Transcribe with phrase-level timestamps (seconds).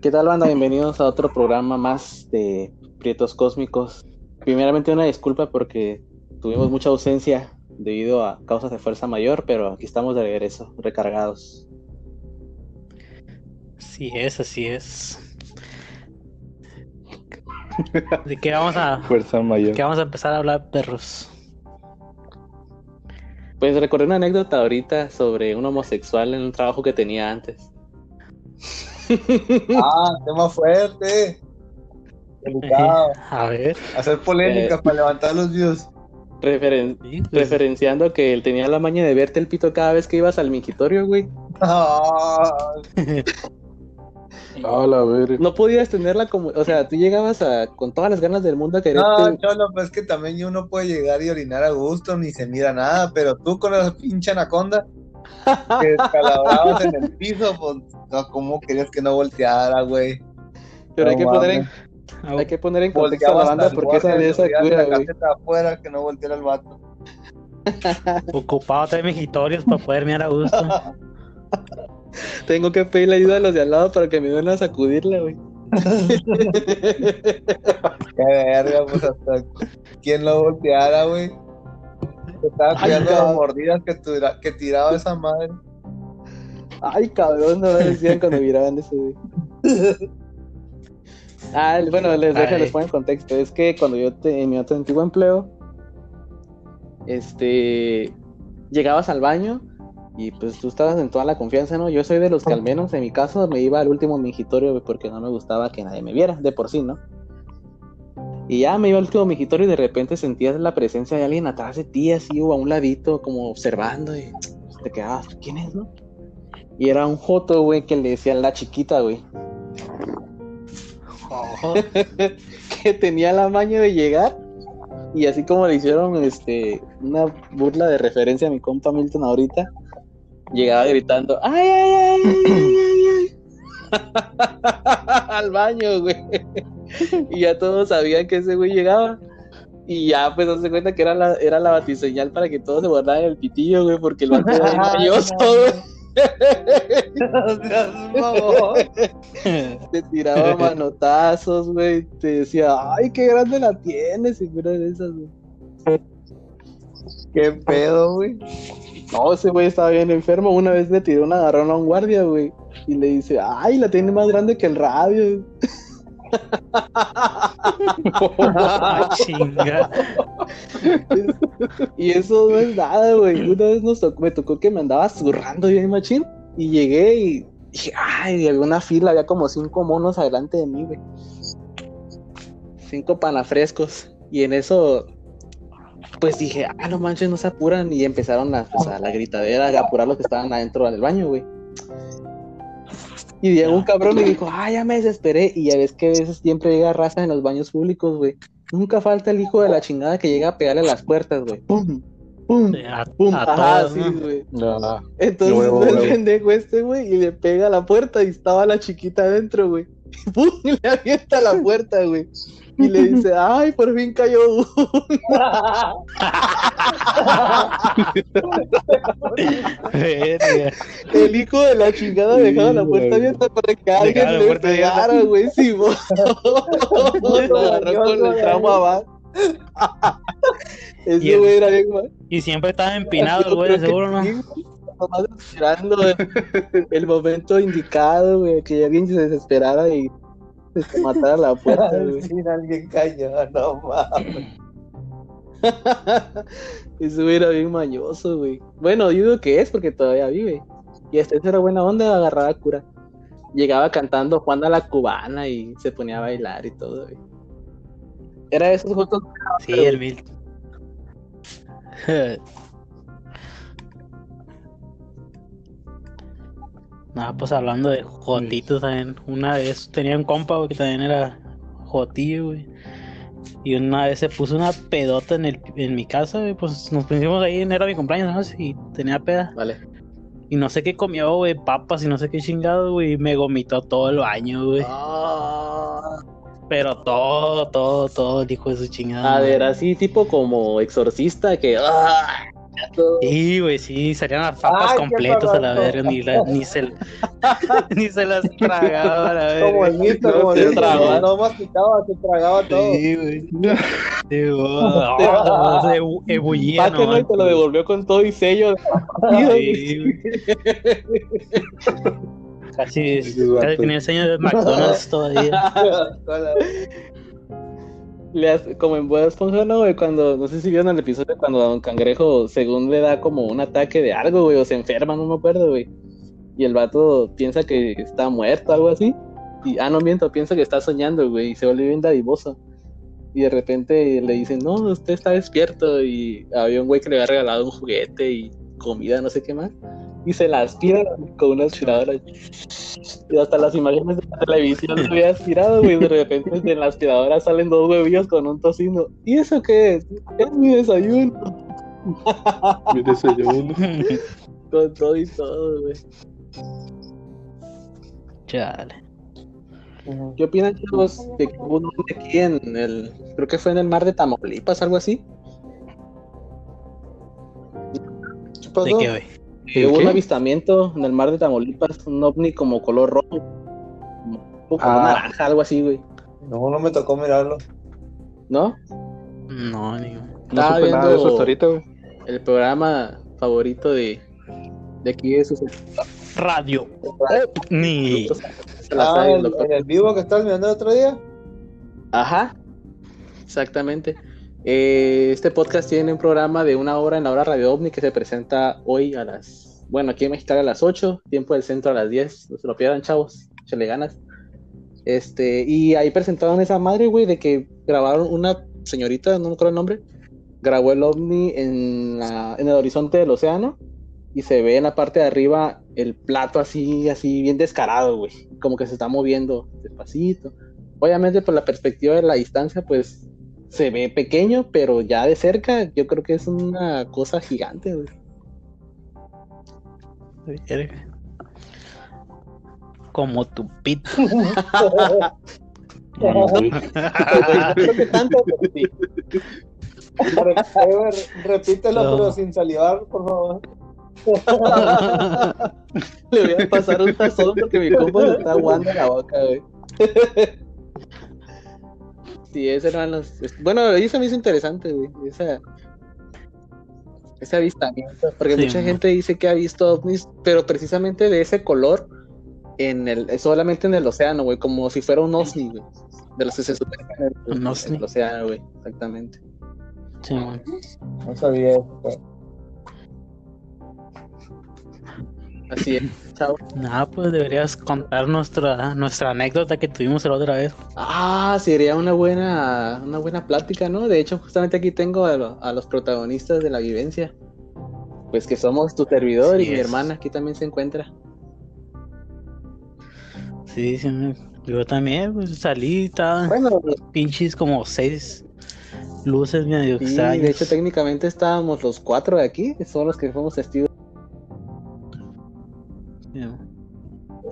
[0.00, 0.46] ¿Qué tal, banda?
[0.46, 4.06] Bienvenidos a otro programa más de Prietos Cósmicos.
[4.38, 6.00] Primeramente, una disculpa porque
[6.40, 11.66] tuvimos mucha ausencia debido a causas de fuerza mayor, pero aquí estamos de regreso, recargados.
[13.76, 15.36] Así es, así es.
[18.24, 19.74] ¿De qué vamos a, Fuerza mayor.
[19.74, 21.28] qué vamos a empezar a hablar, perros?
[23.58, 27.72] Pues recordé una anécdota ahorita sobre un homosexual en un trabajo que tenía antes.
[29.76, 31.40] Ah, tema fuerte.
[32.42, 33.12] Delicado.
[33.30, 33.76] A ver.
[33.96, 34.80] Hacer polémica Eh.
[34.82, 35.88] para levantar los views.
[36.40, 40.06] Referen- sí, pues, referenciando que él tenía la maña de verte el pito cada vez
[40.06, 41.28] que ibas al mingitorio, güey.
[41.60, 42.52] Ah,
[44.64, 45.36] A la verga.
[45.40, 48.78] No podías tenerla como, o sea, tú llegabas a, con todas las ganas del mundo
[48.78, 49.08] a quererte.
[49.08, 52.46] no, cholo, pues es que también uno puede llegar y orinar a gusto, ni se
[52.46, 54.86] mira nada, pero tú con esa pinche anaconda
[55.80, 57.76] que descalabrabas en el piso, pues,
[58.10, 60.20] no, ¿cómo querías que no volteara, güey?
[60.98, 61.68] pero hay que no poner en,
[62.24, 65.06] hay que poner en contexto a la banda porque esa de esa cura, güey.
[65.32, 66.80] afuera que no volteara el vato.
[68.32, 70.56] ocupado tres mijitorios para poder mirar a gusto.
[72.46, 75.20] Tengo que pedirle ayuda a los de al lado para que me den a sacudirla,
[75.20, 75.36] güey.
[78.16, 79.44] Qué verga, pues hasta
[80.02, 81.30] quién lo volteara, güey.
[82.40, 85.48] Se Estaba cuidando las mordidas que, tira- que tiraba esa madre.
[86.80, 89.14] Ay, cabrón, no me decían cuando miraban güey.
[91.54, 92.60] Ah, bueno, les dejo, Ay.
[92.60, 93.34] les pongo en contexto.
[93.34, 95.48] Es que cuando yo te- en mi otro antiguo empleo,
[97.06, 98.12] este,
[98.70, 99.60] llegabas al baño
[100.16, 101.88] y pues tú estabas en toda la confianza, ¿no?
[101.88, 104.82] Yo soy de los que al menos en mi caso me iba al último mingitorio
[104.84, 106.98] porque no me gustaba que nadie me viera, de por sí, ¿no?
[108.48, 111.46] Y ya me iba al último mingitorio y de repente sentías la presencia de alguien
[111.46, 114.32] atrás de ti, así o a un ladito, como observando y
[114.82, 115.92] te quedabas, ¿quién es, no?
[116.78, 119.22] Y era un joto, güey, que le decían la chiquita, güey.
[122.82, 124.38] Que tenía la maña de llegar
[125.14, 129.70] y así como le hicieron este una burla de referencia a mi compa Milton ahorita
[130.52, 133.28] llegaba gritando ay ay ay, ay, ay, ay".
[135.28, 136.16] al baño güey
[137.30, 139.18] y ya todos sabían que ese güey llegaba
[139.86, 142.88] y ya pues se cuenta que era la era la batiseñal para que todos se
[142.88, 145.98] guardaran el pitillo güey porque el vato era bien mañoso, güey
[149.92, 155.12] te tiraba manotazos, güey, te decía, ay, qué grande la tienes, y fuera de esas,
[155.12, 155.28] güey.
[157.34, 158.38] Qué pedo, güey.
[159.12, 162.24] No, ese güey estaba bien enfermo, una vez le tiró un agarrón a un guardia,
[162.24, 162.52] güey,
[162.86, 165.44] y le dice, ay, la tiene más grande que el radio.
[168.56, 169.90] Ah, chinga.
[171.96, 175.08] y eso no es nada, güey, una vez nos tocó, me tocó que me andaba
[175.08, 176.24] zurrando bien machín,
[176.56, 180.84] y llegué y dije, ay, había una fila, había como cinco monos adelante de mí,
[180.84, 180.98] güey.
[182.78, 185.06] Cinco panafrescos, y en eso
[186.20, 187.92] pues dije, ah, no manches, no se apuran.
[187.92, 191.28] Y empezaron a, pues, a la gritadera, a apurar los que estaban adentro del baño,
[191.28, 191.44] güey.
[193.40, 195.52] Y llegó un cabrón y dijo, ah, ya me desesperé.
[195.54, 198.36] Y ya ves que a veces siempre llega raza en los baños públicos, güey.
[198.72, 201.60] Nunca falta el hijo de la chingada que llega a pegarle a las puertas, güey.
[201.60, 202.02] ¡Pum!
[202.46, 202.72] ¡Pum!
[202.90, 203.34] A, ¡Pum!
[203.34, 204.20] a Ajá, todos, sí, ¿no?
[204.20, 204.44] güey.
[204.50, 208.66] No, Entonces Huevo, el pendejo este, güey, y le pega a la puerta y estaba
[208.66, 209.86] la chiquita adentro, güey.
[210.34, 210.50] ¡Pum!
[210.64, 212.28] Y le avienta la puerta, güey.
[212.80, 214.68] Y le dice, ay, por fin cayó uno.
[221.12, 223.18] El hijo de la chingada Sí, dejaba la puerta güey.
[223.18, 225.50] abierta para que Dejaba alguien le pegara, güey.
[225.50, 225.98] Sí, vos.
[227.48, 229.02] Lo agarró con el trauma va.
[231.06, 231.86] Y Ese güey era bien.
[232.28, 234.22] Y siempre estaba empinado el güey, seguro, ¿no?
[234.98, 240.10] Nomás esperando el, el momento indicado, güey, que alguien se desesperara y
[240.74, 242.22] se matara la puerta, güey.
[242.22, 244.58] Sin alguien cayó, no mames.
[246.98, 248.60] Güey era bien mañoso, güey.
[248.80, 250.62] Bueno, yo digo que es porque todavía vive.
[251.10, 252.84] Y eso era buena onda, agarraba cura.
[253.54, 257.16] Llegaba cantando Juan a la cubana y se ponía a bailar y todo, güey.
[258.50, 259.22] Era de esos jotos.
[259.60, 260.36] Sí, el Milton.
[267.14, 269.16] No, pues hablando de jotitos también.
[269.26, 271.38] Una vez tenía un compa, güey, que también era
[271.86, 272.66] jotillo, güey.
[273.64, 276.54] Y una vez se puso una pedota en, el, en mi casa, güey.
[276.54, 278.62] Pues nos pusimos ahí, era mi cumpleaños, ¿no?
[278.62, 279.52] Y tenía peda.
[279.56, 279.76] Vale.
[280.50, 283.12] Y no sé qué comió, güey, papas y no sé qué chingado, güey.
[283.12, 284.82] Y me vomitó todo el baño, güey.
[284.86, 286.20] Ah,
[286.68, 289.36] Pero todo, todo, todo el hijo de su chingada.
[289.36, 291.76] a ver, así tipo como exorcista que.
[291.78, 292.26] ah,
[293.20, 296.82] Sí, güey, sí, salían las papas completas a la verga, ni, la- ni, se,
[297.96, 299.86] ni se las tragaba a la Como verga.
[299.88, 302.92] el mito, No, como el mito, no masticaba, se tragaba todo.
[302.92, 303.40] Sí, güey.
[303.42, 303.48] Sí,
[304.50, 304.52] güey.
[304.54, 308.74] Oh, se ebu- ebullía, Páquenlo y no, te lo devolvió con todo y sello.
[309.30, 310.22] Sí, güey.
[312.76, 313.20] Casi,
[313.60, 315.50] casi tenía señas de McDonald's todavía.
[318.34, 319.96] Le hace- como en Bob Esponja, ¿no, güey?
[319.96, 323.46] Cuando, no sé si vieron el episodio cuando a Don Cangrejo, según le da como
[323.46, 325.88] un ataque de algo, güey, o se enferma, no me acuerdo, güey.
[326.58, 329.14] Y el vato piensa que está muerto, algo así.
[329.64, 332.58] Y, ah, no miento, piensa que está soñando, güey, y se vuelve bien dadivoso.
[333.34, 336.02] Y de repente le dicen, no, usted está despierto.
[336.02, 339.54] Y había un güey que le había regalado un juguete y comida, no sé qué
[339.54, 339.70] más.
[340.28, 341.02] Y se la aspira
[341.38, 342.12] con una aspiradora.
[343.30, 345.96] Y hasta las imágenes de la televisión se había aspirado, güey.
[345.96, 349.06] De repente de la aspiradora salen dos huevillos con un tocino.
[349.24, 350.06] ¿Y eso qué es?
[350.36, 351.32] Es mi desayuno.
[352.94, 353.74] Mi desayuno.
[354.70, 355.94] Con todo y todo, güey.
[358.48, 359.02] Chale.
[360.36, 363.10] ¿Qué opinan, chicos, de que hubo un hombre aquí en el.
[363.34, 365.24] Creo que fue en el mar de Tamaulipas, algo así?
[368.60, 368.84] ¿Qué pasó?
[368.84, 369.37] ¿De qué, güey?
[369.76, 370.08] Hubo un ¿Qué?
[370.08, 373.40] avistamiento en el mar de Tamaulipas, un ovni como color rojo.
[374.68, 375.14] Como, Ah.
[375.14, 376.00] naranja, algo así, güey.
[376.48, 377.56] No, no me tocó mirarlo.
[378.48, 378.74] ¿No?
[379.48, 380.14] No, ni.
[380.14, 381.82] No Estaba supe nada de eso viendo- hasta ahorita, güey.
[382.26, 384.20] El programa favorito de,
[385.04, 385.60] de aquí de sus.
[386.36, 386.86] Radio.
[387.70, 388.28] Ni.
[388.96, 391.18] Ah, el el vivo que estabas mirando el otro día.
[392.12, 392.54] Ajá,
[393.44, 394.14] exactamente.
[394.70, 398.02] Eh, este podcast tiene un programa de una hora en la hora Radio OVNI que
[398.02, 401.90] se presenta hoy a las, bueno, aquí en Mexicali a las 8, tiempo del centro
[401.90, 404.18] a las 10, no se lo pierdan, chavos, le ganas.
[405.06, 409.70] Este, y ahí presentaron esa madre, güey, de que grabaron una señorita, no me acuerdo
[409.70, 410.00] el nombre,
[410.60, 413.78] grabó el OVNI en, la- en el horizonte del océano
[414.34, 418.50] y se ve en la parte de arriba el plato así, así bien descarado, güey,
[418.60, 420.52] como que se está moviendo despacito.
[420.98, 423.24] Obviamente por la perspectiva de la distancia, pues
[423.68, 428.06] se ve pequeño, pero ya de cerca yo creo que es una cosa gigante, güey.
[433.12, 434.10] Como tu pito.
[436.18, 438.82] Creo que tanto, pero sí.
[440.34, 442.16] Re- Repítelo, No.
[442.16, 443.60] pero sin salivar, por favor.
[446.32, 449.62] Le voy a pasar un tazón porque mi compa se está aguando la boca, güey.
[452.58, 453.34] Sí, ese eran los...
[453.60, 455.08] Bueno, ahí se me hizo interesante, güey.
[455.28, 455.60] Esa...
[457.38, 458.32] Ese avistamiento.
[458.36, 462.08] Porque Sí, mucha gente dice que ha visto ovnis, pero precisamente de ese color
[462.78, 464.58] en el, solamente en el océano, güey.
[464.58, 465.84] Como si fuera un ovni, güey.
[466.36, 467.96] De los que se supone que en el, ovni.
[467.96, 468.60] el océano, güey.
[468.78, 469.40] Exactamente.
[470.22, 470.60] Sí, man.
[471.24, 472.02] No sabía eso.
[475.70, 476.02] Así es.
[476.34, 476.56] Chao.
[476.74, 480.72] Nada, pues deberías contar nuestra, nuestra anécdota que tuvimos la otra vez.
[480.96, 484.08] Ah, sería una buena, una buena plática, ¿no?
[484.08, 487.34] De hecho, justamente aquí tengo a, lo- a los protagonistas de la vivencia.
[488.30, 491.12] Pues que somos tu servidor y mi hermana aquí también se encuentra.
[493.66, 494.08] Sí, sí.
[494.66, 496.80] Yo también, pues salí, estaban Bueno,
[497.12, 498.44] pinches como seis
[499.24, 500.42] luces medio sí, extrañas.
[500.42, 503.87] de hecho técnicamente estábamos los cuatro de aquí, son los que fuimos testigos.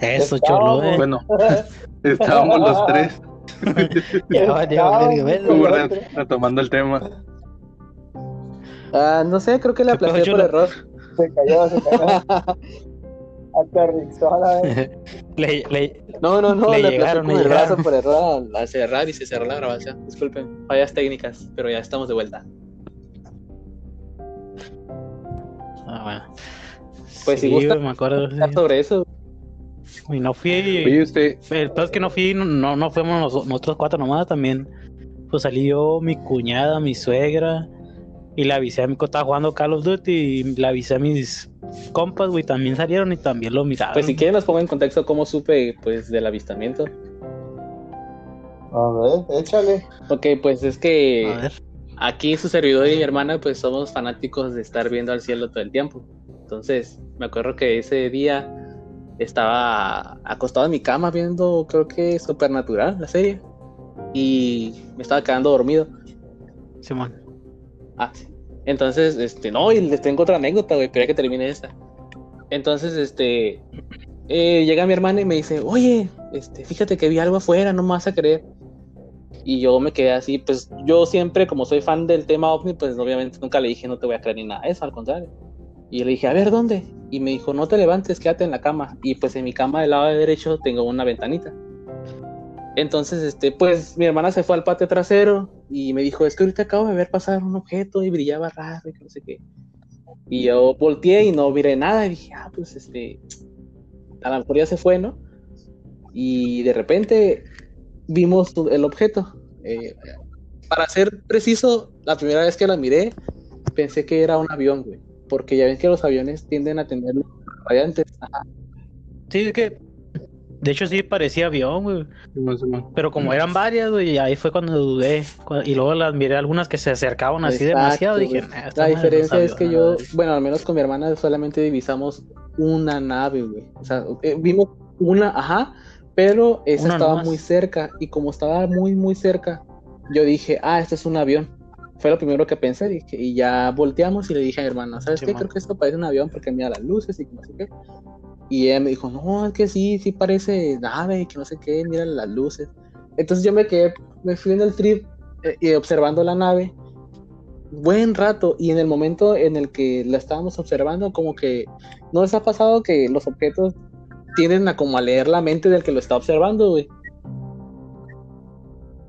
[0.00, 0.96] Eso, cholo, eh.
[0.96, 1.20] Bueno,
[2.02, 3.20] estábamos los tres
[5.46, 7.22] como re- retomando el tema.
[8.92, 10.68] Ah, no sé, creo que le ¿Qué pasó, aplacé por error.
[11.16, 12.22] Se cayó, se cayó.
[13.58, 14.90] Aterrizó a la vez.
[15.36, 17.82] Le, le, No, no, no, Le llegaron, el brazo llegaron.
[17.82, 20.04] por error al, cerrar y se cerró la grabación.
[20.04, 22.44] Disculpen, fallas técnicas, pero ya estamos de vuelta.
[25.86, 26.34] ah, bueno.
[27.24, 28.30] Pues, si Sí, gusta- güey, me acuerdo.
[28.30, 28.52] sí.
[28.52, 29.06] Sobre eso.
[30.10, 30.50] Y no fui.
[30.52, 32.44] Oye, usted, El peor es que no fui, no,
[32.76, 34.68] no, fuimos nos- nosotros cuatro nomás también.
[35.30, 37.68] Pues salí yo, mi cuñada, mi suegra.
[38.38, 41.50] Y le avisé a mi estaba jugando Call of Duty y le avisé a mis
[41.92, 43.94] compas, güey, también salieron y también lo miraron.
[43.94, 46.84] Pues si quieren nos pongo en contexto cómo supe pues del avistamiento.
[48.72, 49.86] A ver, échale.
[50.10, 51.52] Ok, pues es que A ver.
[51.96, 55.62] aquí su servidor y mi hermana pues somos fanáticos de estar viendo al cielo todo
[55.62, 56.04] el tiempo.
[56.42, 58.52] Entonces, me acuerdo que ese día
[59.18, 63.40] estaba acostado en mi cama viendo, creo que Supernatural, la serie.
[64.12, 65.86] Y me estaba quedando dormido.
[66.80, 67.14] Simón.
[67.96, 68.28] Ah, sí.
[68.66, 71.74] Entonces, este, no, y les tengo otra anécdota, güey, pero ya que termine esta.
[72.50, 73.62] Entonces, este,
[74.28, 77.82] eh, llega mi hermana y me dice, oye, este, fíjate que vi algo afuera, no
[77.82, 78.44] me vas a creer.
[79.44, 82.98] Y yo me quedé así, pues yo siempre, como soy fan del tema ovni, pues
[82.98, 85.30] obviamente nunca le dije no te voy a creer ni nada de eso, al contrario.
[85.90, 86.82] Y le dije, a ver, ¿dónde?
[87.10, 88.98] Y me dijo, no te levantes, quédate en la cama.
[89.02, 91.52] Y pues en mi cama del lado derecho tengo una ventanita.
[92.76, 96.44] Entonces, este, pues mi hermana se fue al patio trasero y me dijo, es que
[96.44, 99.40] ahorita acabo de ver pasar un objeto y brillaba raro y no sé qué.
[100.28, 103.18] Y yo volteé y no miré nada y dije, ah, pues este,
[104.22, 105.18] a lo mejor ya se fue, ¿no?
[106.12, 107.44] Y de repente
[108.08, 109.40] vimos el objeto.
[109.64, 109.94] Eh,
[110.68, 113.12] para ser preciso, la primera vez que la miré,
[113.74, 115.05] pensé que era un avión, güey.
[115.28, 117.14] Porque ya ven que los aviones tienden a tener
[117.68, 118.04] radiantes.
[118.20, 118.42] Ajá.
[119.30, 119.78] Sí, es que.
[120.62, 122.06] De hecho, sí parecía avión, güey.
[122.94, 125.22] Pero como eran varias, güey, y ahí fue cuando dudé.
[125.64, 128.16] Y luego las miré algunas que se acercaban así demasiado.
[128.16, 128.50] Dije, güey.
[128.50, 130.06] "Nah, esta La diferencia es que a yo, ver".
[130.14, 132.24] bueno, al menos con mi hermana solamente divisamos
[132.56, 133.64] una nave, güey.
[133.74, 134.68] O sea, eh, vimos
[134.98, 135.74] una, ajá,
[136.14, 137.26] pero esa Una estaba nomás.
[137.26, 139.62] muy cerca y como estaba muy, muy cerca,
[140.14, 141.48] yo dije, ah, este es un avión.
[141.98, 145.00] Fue lo primero que pensé, dije, y ya volteamos y le dije a mi hermana,
[145.00, 145.34] ¿sabes qué?
[145.34, 147.68] Creo que esto parece un avión porque mira las luces y no sé qué.
[148.50, 151.84] Y ella me dijo, no, es que sí, sí parece nave, que no sé qué,
[151.88, 152.68] mira las luces.
[153.16, 155.06] Entonces yo me quedé, me fui en el trip
[155.42, 156.72] eh, y observando la nave
[157.70, 161.64] buen rato y en el momento en el que la estábamos observando como que
[162.12, 163.74] no les ha pasado que los objetos
[164.36, 166.88] tienden a como a leer la mente del que lo está observando, güey.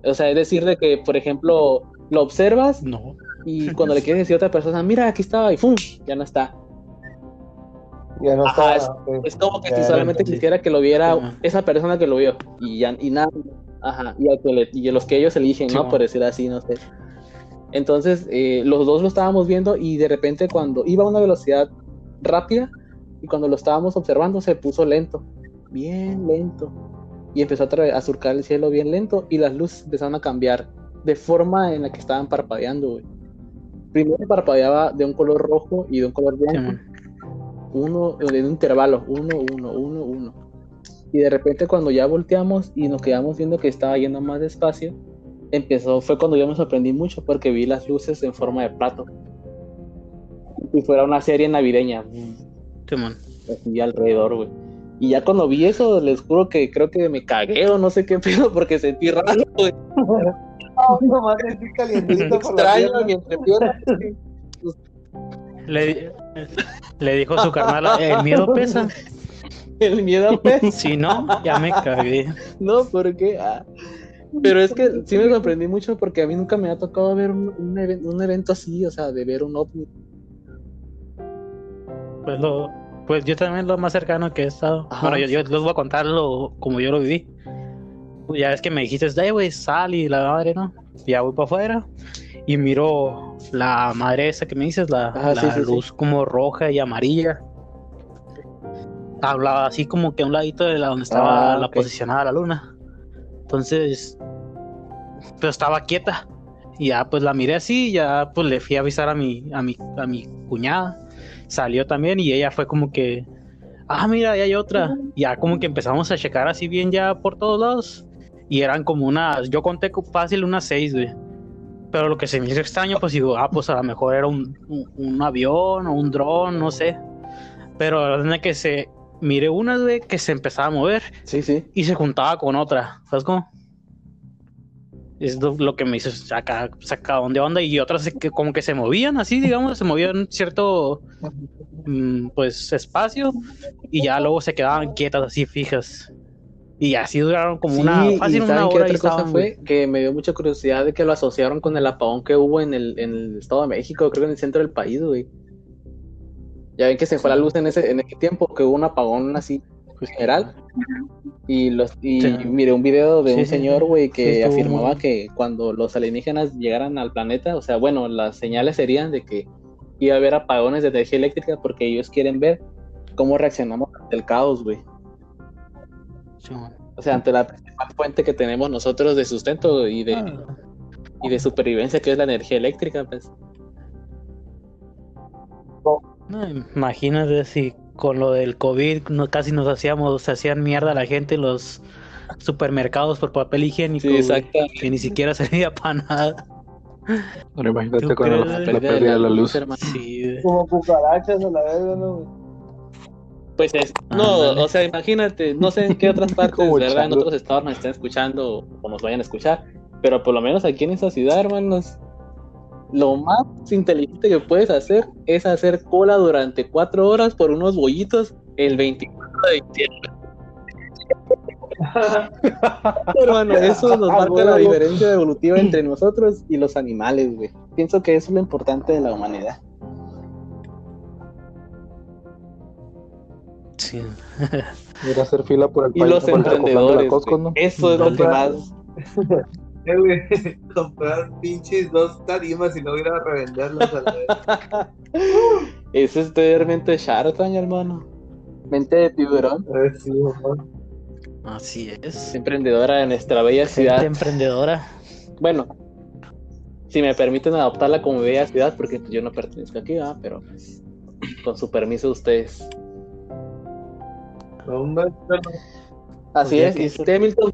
[0.04, 3.16] O sea, es decir de que, por ejemplo, lo observas No.
[3.46, 5.76] y cuando le quieres decir a otra persona, mira, aquí estaba y ¡fum!
[6.06, 6.56] ya no está.
[8.22, 8.96] Ya no Ajá, está.
[9.24, 10.34] Es como que Ya, si solamente entendí.
[10.34, 13.30] quisiera que lo viera esa persona que lo vio y ya y nada.
[13.82, 15.84] Ajá, y, al que le- y a los que ellos eligen, Sí, ¿no?
[15.84, 15.92] man.
[15.92, 16.74] Por decir así, no sé.
[17.74, 21.70] Entonces, eh, los dos lo estábamos viendo y de repente cuando iba a una velocidad
[22.22, 22.72] rápida
[23.22, 25.22] y cuando lo estábamos observando se puso lento,
[25.70, 26.72] bien lento.
[27.36, 30.70] Y empezó a, a surcar el cielo bien lento y las luces empezaron a cambiar
[31.08, 33.06] de forma en la que estaban parpadeando, güey.
[33.94, 36.78] Primero parpadeaba de un color rojo y de un color blanco
[37.74, 40.34] uno en un intervalo, uno, uno, uno, uno.
[41.14, 44.94] Y de repente cuando ya volteamos y nos quedamos viendo que estaba yendo más despacio,
[45.52, 49.06] empezó, fue cuando yo me sorprendí mucho porque vi las luces en forma de plato.
[50.74, 52.06] Y fuera una serie navideña,
[53.50, 54.50] así alrededor, güey.
[55.00, 58.06] Y ya cuando vi eso, les juro que creo que me cagué o no sé
[58.06, 59.72] qué pedo porque sentí raro, güey.
[61.02, 63.06] Nomás sentí calientito por la Extraño pierna.
[63.06, 63.80] mi entrepierna.
[65.68, 66.12] Le,
[67.00, 68.88] le dijo su carnal, el miedo pesa.
[69.80, 70.74] El miedo, pues.
[70.74, 72.28] Si no, ya me cagué.
[72.60, 73.38] No, porque.
[73.40, 73.64] Ah.
[74.42, 77.32] Pero es que sí me sorprendí mucho porque a mí nunca me ha tocado ver
[77.32, 79.88] un, un un evento así, o sea, de ver un ovni.
[82.24, 82.70] Pues, lo,
[83.08, 84.88] pues yo también lo más cercano que he estado.
[84.92, 85.10] Ajá.
[85.10, 87.28] Bueno, yo, yo les voy a contar lo, como yo lo viví.
[88.28, 90.74] Pues Ya es que me dijiste, "Ay, güey, sal y la madre, ¿no?
[91.06, 91.88] Ya voy para afuera
[92.46, 95.72] y miro la madre esa que me dices, la, Ajá, la sí, sí, sí.
[95.72, 97.40] luz como roja y amarilla.
[99.22, 102.32] Hablaba así como que a un ladito de la donde estaba Ah, la posicionada la
[102.32, 102.76] luna.
[103.42, 104.18] Entonces,
[105.40, 106.28] pues estaba quieta.
[106.80, 109.62] Y ya pues la miré así, ya pues le fui a avisar a mi, a
[109.64, 111.00] mi, a mi cuñada.
[111.48, 113.26] Salió también y ella fue como que,
[113.88, 114.96] ah, mira, ahí hay otra.
[115.16, 118.07] Ya como que empezamos a checar así bien ya por todos lados.
[118.50, 121.10] Y eran como unas, yo conté co- fácil unas seis, güey.
[121.92, 124.28] Pero lo que se me hizo extraño, pues digo, ah, pues a lo mejor era
[124.28, 126.98] un, un, un avión o un dron, no sé.
[127.78, 128.90] Pero la verdad es que se,
[129.22, 131.66] miré una, güey, que se empezaba a mover Sí, sí.
[131.74, 133.50] y se juntaba con otra, ¿sabes cómo?
[135.20, 138.76] Es lo, que me hizo sacar, sacaban de onda y otras que como que se
[138.76, 141.02] movían así, digamos, se movían cierto
[141.86, 143.32] mm, pues espacio
[143.90, 146.14] y ya luego se quedaban quietas así fijas.
[146.80, 149.10] Y así duraron como Sí, una y fácil una ¿saben qué hora y otra cosa
[149.10, 152.36] estaban, fue que me dio mucha curiosidad de que lo asociaron con el apagón que
[152.36, 155.02] hubo en el, en el Estado de México, creo que en el centro del país,
[155.02, 155.28] güey.
[156.78, 158.84] Ya ven que se fue la luz en ese, en ese tiempo, que hubo un
[158.84, 159.64] apagón así
[159.98, 160.54] pues, general.
[161.48, 162.38] Y los y Sí.
[162.46, 166.54] miré un video de Sí, un sí, señor, güey, que afirmaba que cuando los alienígenas
[166.54, 169.48] llegaran al planeta, o sea, bueno, las señales serían de que
[170.00, 172.62] iba a haber apagones de energía eléctrica porque ellos quieren ver
[173.16, 174.78] cómo reaccionamos ante el caos, güey.
[176.96, 180.46] O sea, ante la principal fuente que tenemos nosotros de sustento y de, Ah,
[181.24, 183.32] y de supervivencia, que es la energía eléctrica, pues.
[186.30, 190.96] no, imagínate si con lo del COVID no, casi nos hacíamos, se hacían mierda a
[190.96, 191.82] la gente en los
[192.40, 194.74] supermercados por papel higiénico, Sí, exactamente.
[194.80, 196.46] que ni siquiera servía para nada.
[197.56, 199.56] Ahora imagínate ¿Tú con la, la pérdida de la luz.
[199.56, 199.78] hermano.
[199.94, 200.42] Sí, güey.
[200.44, 202.37] Como cucarachas a la vez, ¿no?
[203.58, 207.06] Pues es, no, o sea, imagínate, no sé en qué otras partes, ¿verdad?
[207.06, 209.66] En otros estados nos estén escuchando o nos vayan a escuchar,
[210.02, 211.98] Pero por lo menos aquí en esa ciudad, hermanos,
[212.94, 218.36] lo más inteligente que puedes hacer es hacer cola durante cuatro horas por unos bollitos
[218.58, 220.12] el 24 de diciembre.
[223.22, 227.52] Hermano, eso nos marca la diferencia evolutiva entre nosotros y los animales, güey.
[227.76, 229.62] Pienso que eso es lo importante de la humanidad.
[233.78, 234.02] Sí.
[235.10, 237.38] Ir a hacer fila por el Y país, los emprendedores, Costco.
[237.38, 237.52] ¿no?
[237.56, 238.52] Eso es lo que más...
[239.88, 244.28] Eh, comprar pinches dos tarimas y luego ir a revenderlas a la vez.
[245.94, 248.06] Eso es tener mente de Shark Tank, hermano.
[248.70, 249.66] Mente de tiburón.
[250.04, 250.12] Sí.
[251.46, 252.36] Así es.
[252.36, 254.04] Emprendedora de nuestra bella Gente ciudad.
[254.04, 254.86] emprendedora.
[255.40, 255.68] Bueno,
[256.90, 260.18] si me permiten adoptarla como bella ciudad, porque yo no pertenezco aquí, ¿verdad?
[260.22, 260.84] Pero pues,
[261.46, 262.68] con su permiso de ustedes.
[264.68, 265.42] No, hombre, pero
[266.34, 266.76] Así Pues es.
[266.76, 267.54] que- ¿Y usted, Milton?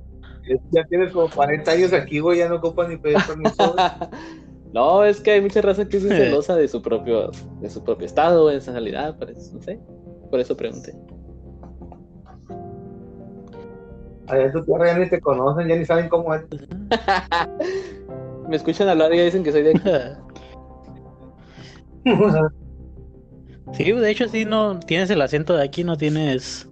[0.71, 3.75] ya tienes como 40 años aquí, güey, ya no ocupas ni pedir permiso.
[4.73, 8.05] no, es que hay mucha raza que es celosa de su propio, de su propio
[8.05, 9.79] estado, de esa realidad, por eso, no sé.
[10.29, 10.93] Por eso pregunté.
[14.27, 16.41] Allá en tu tierra ya ni te conocen, ya ni saben cómo es.
[18.49, 19.81] Me escuchan hablar y ya dicen que soy de aquí.
[23.73, 26.69] Sí, de hecho sí, no tienes el acento de aquí, no tienes,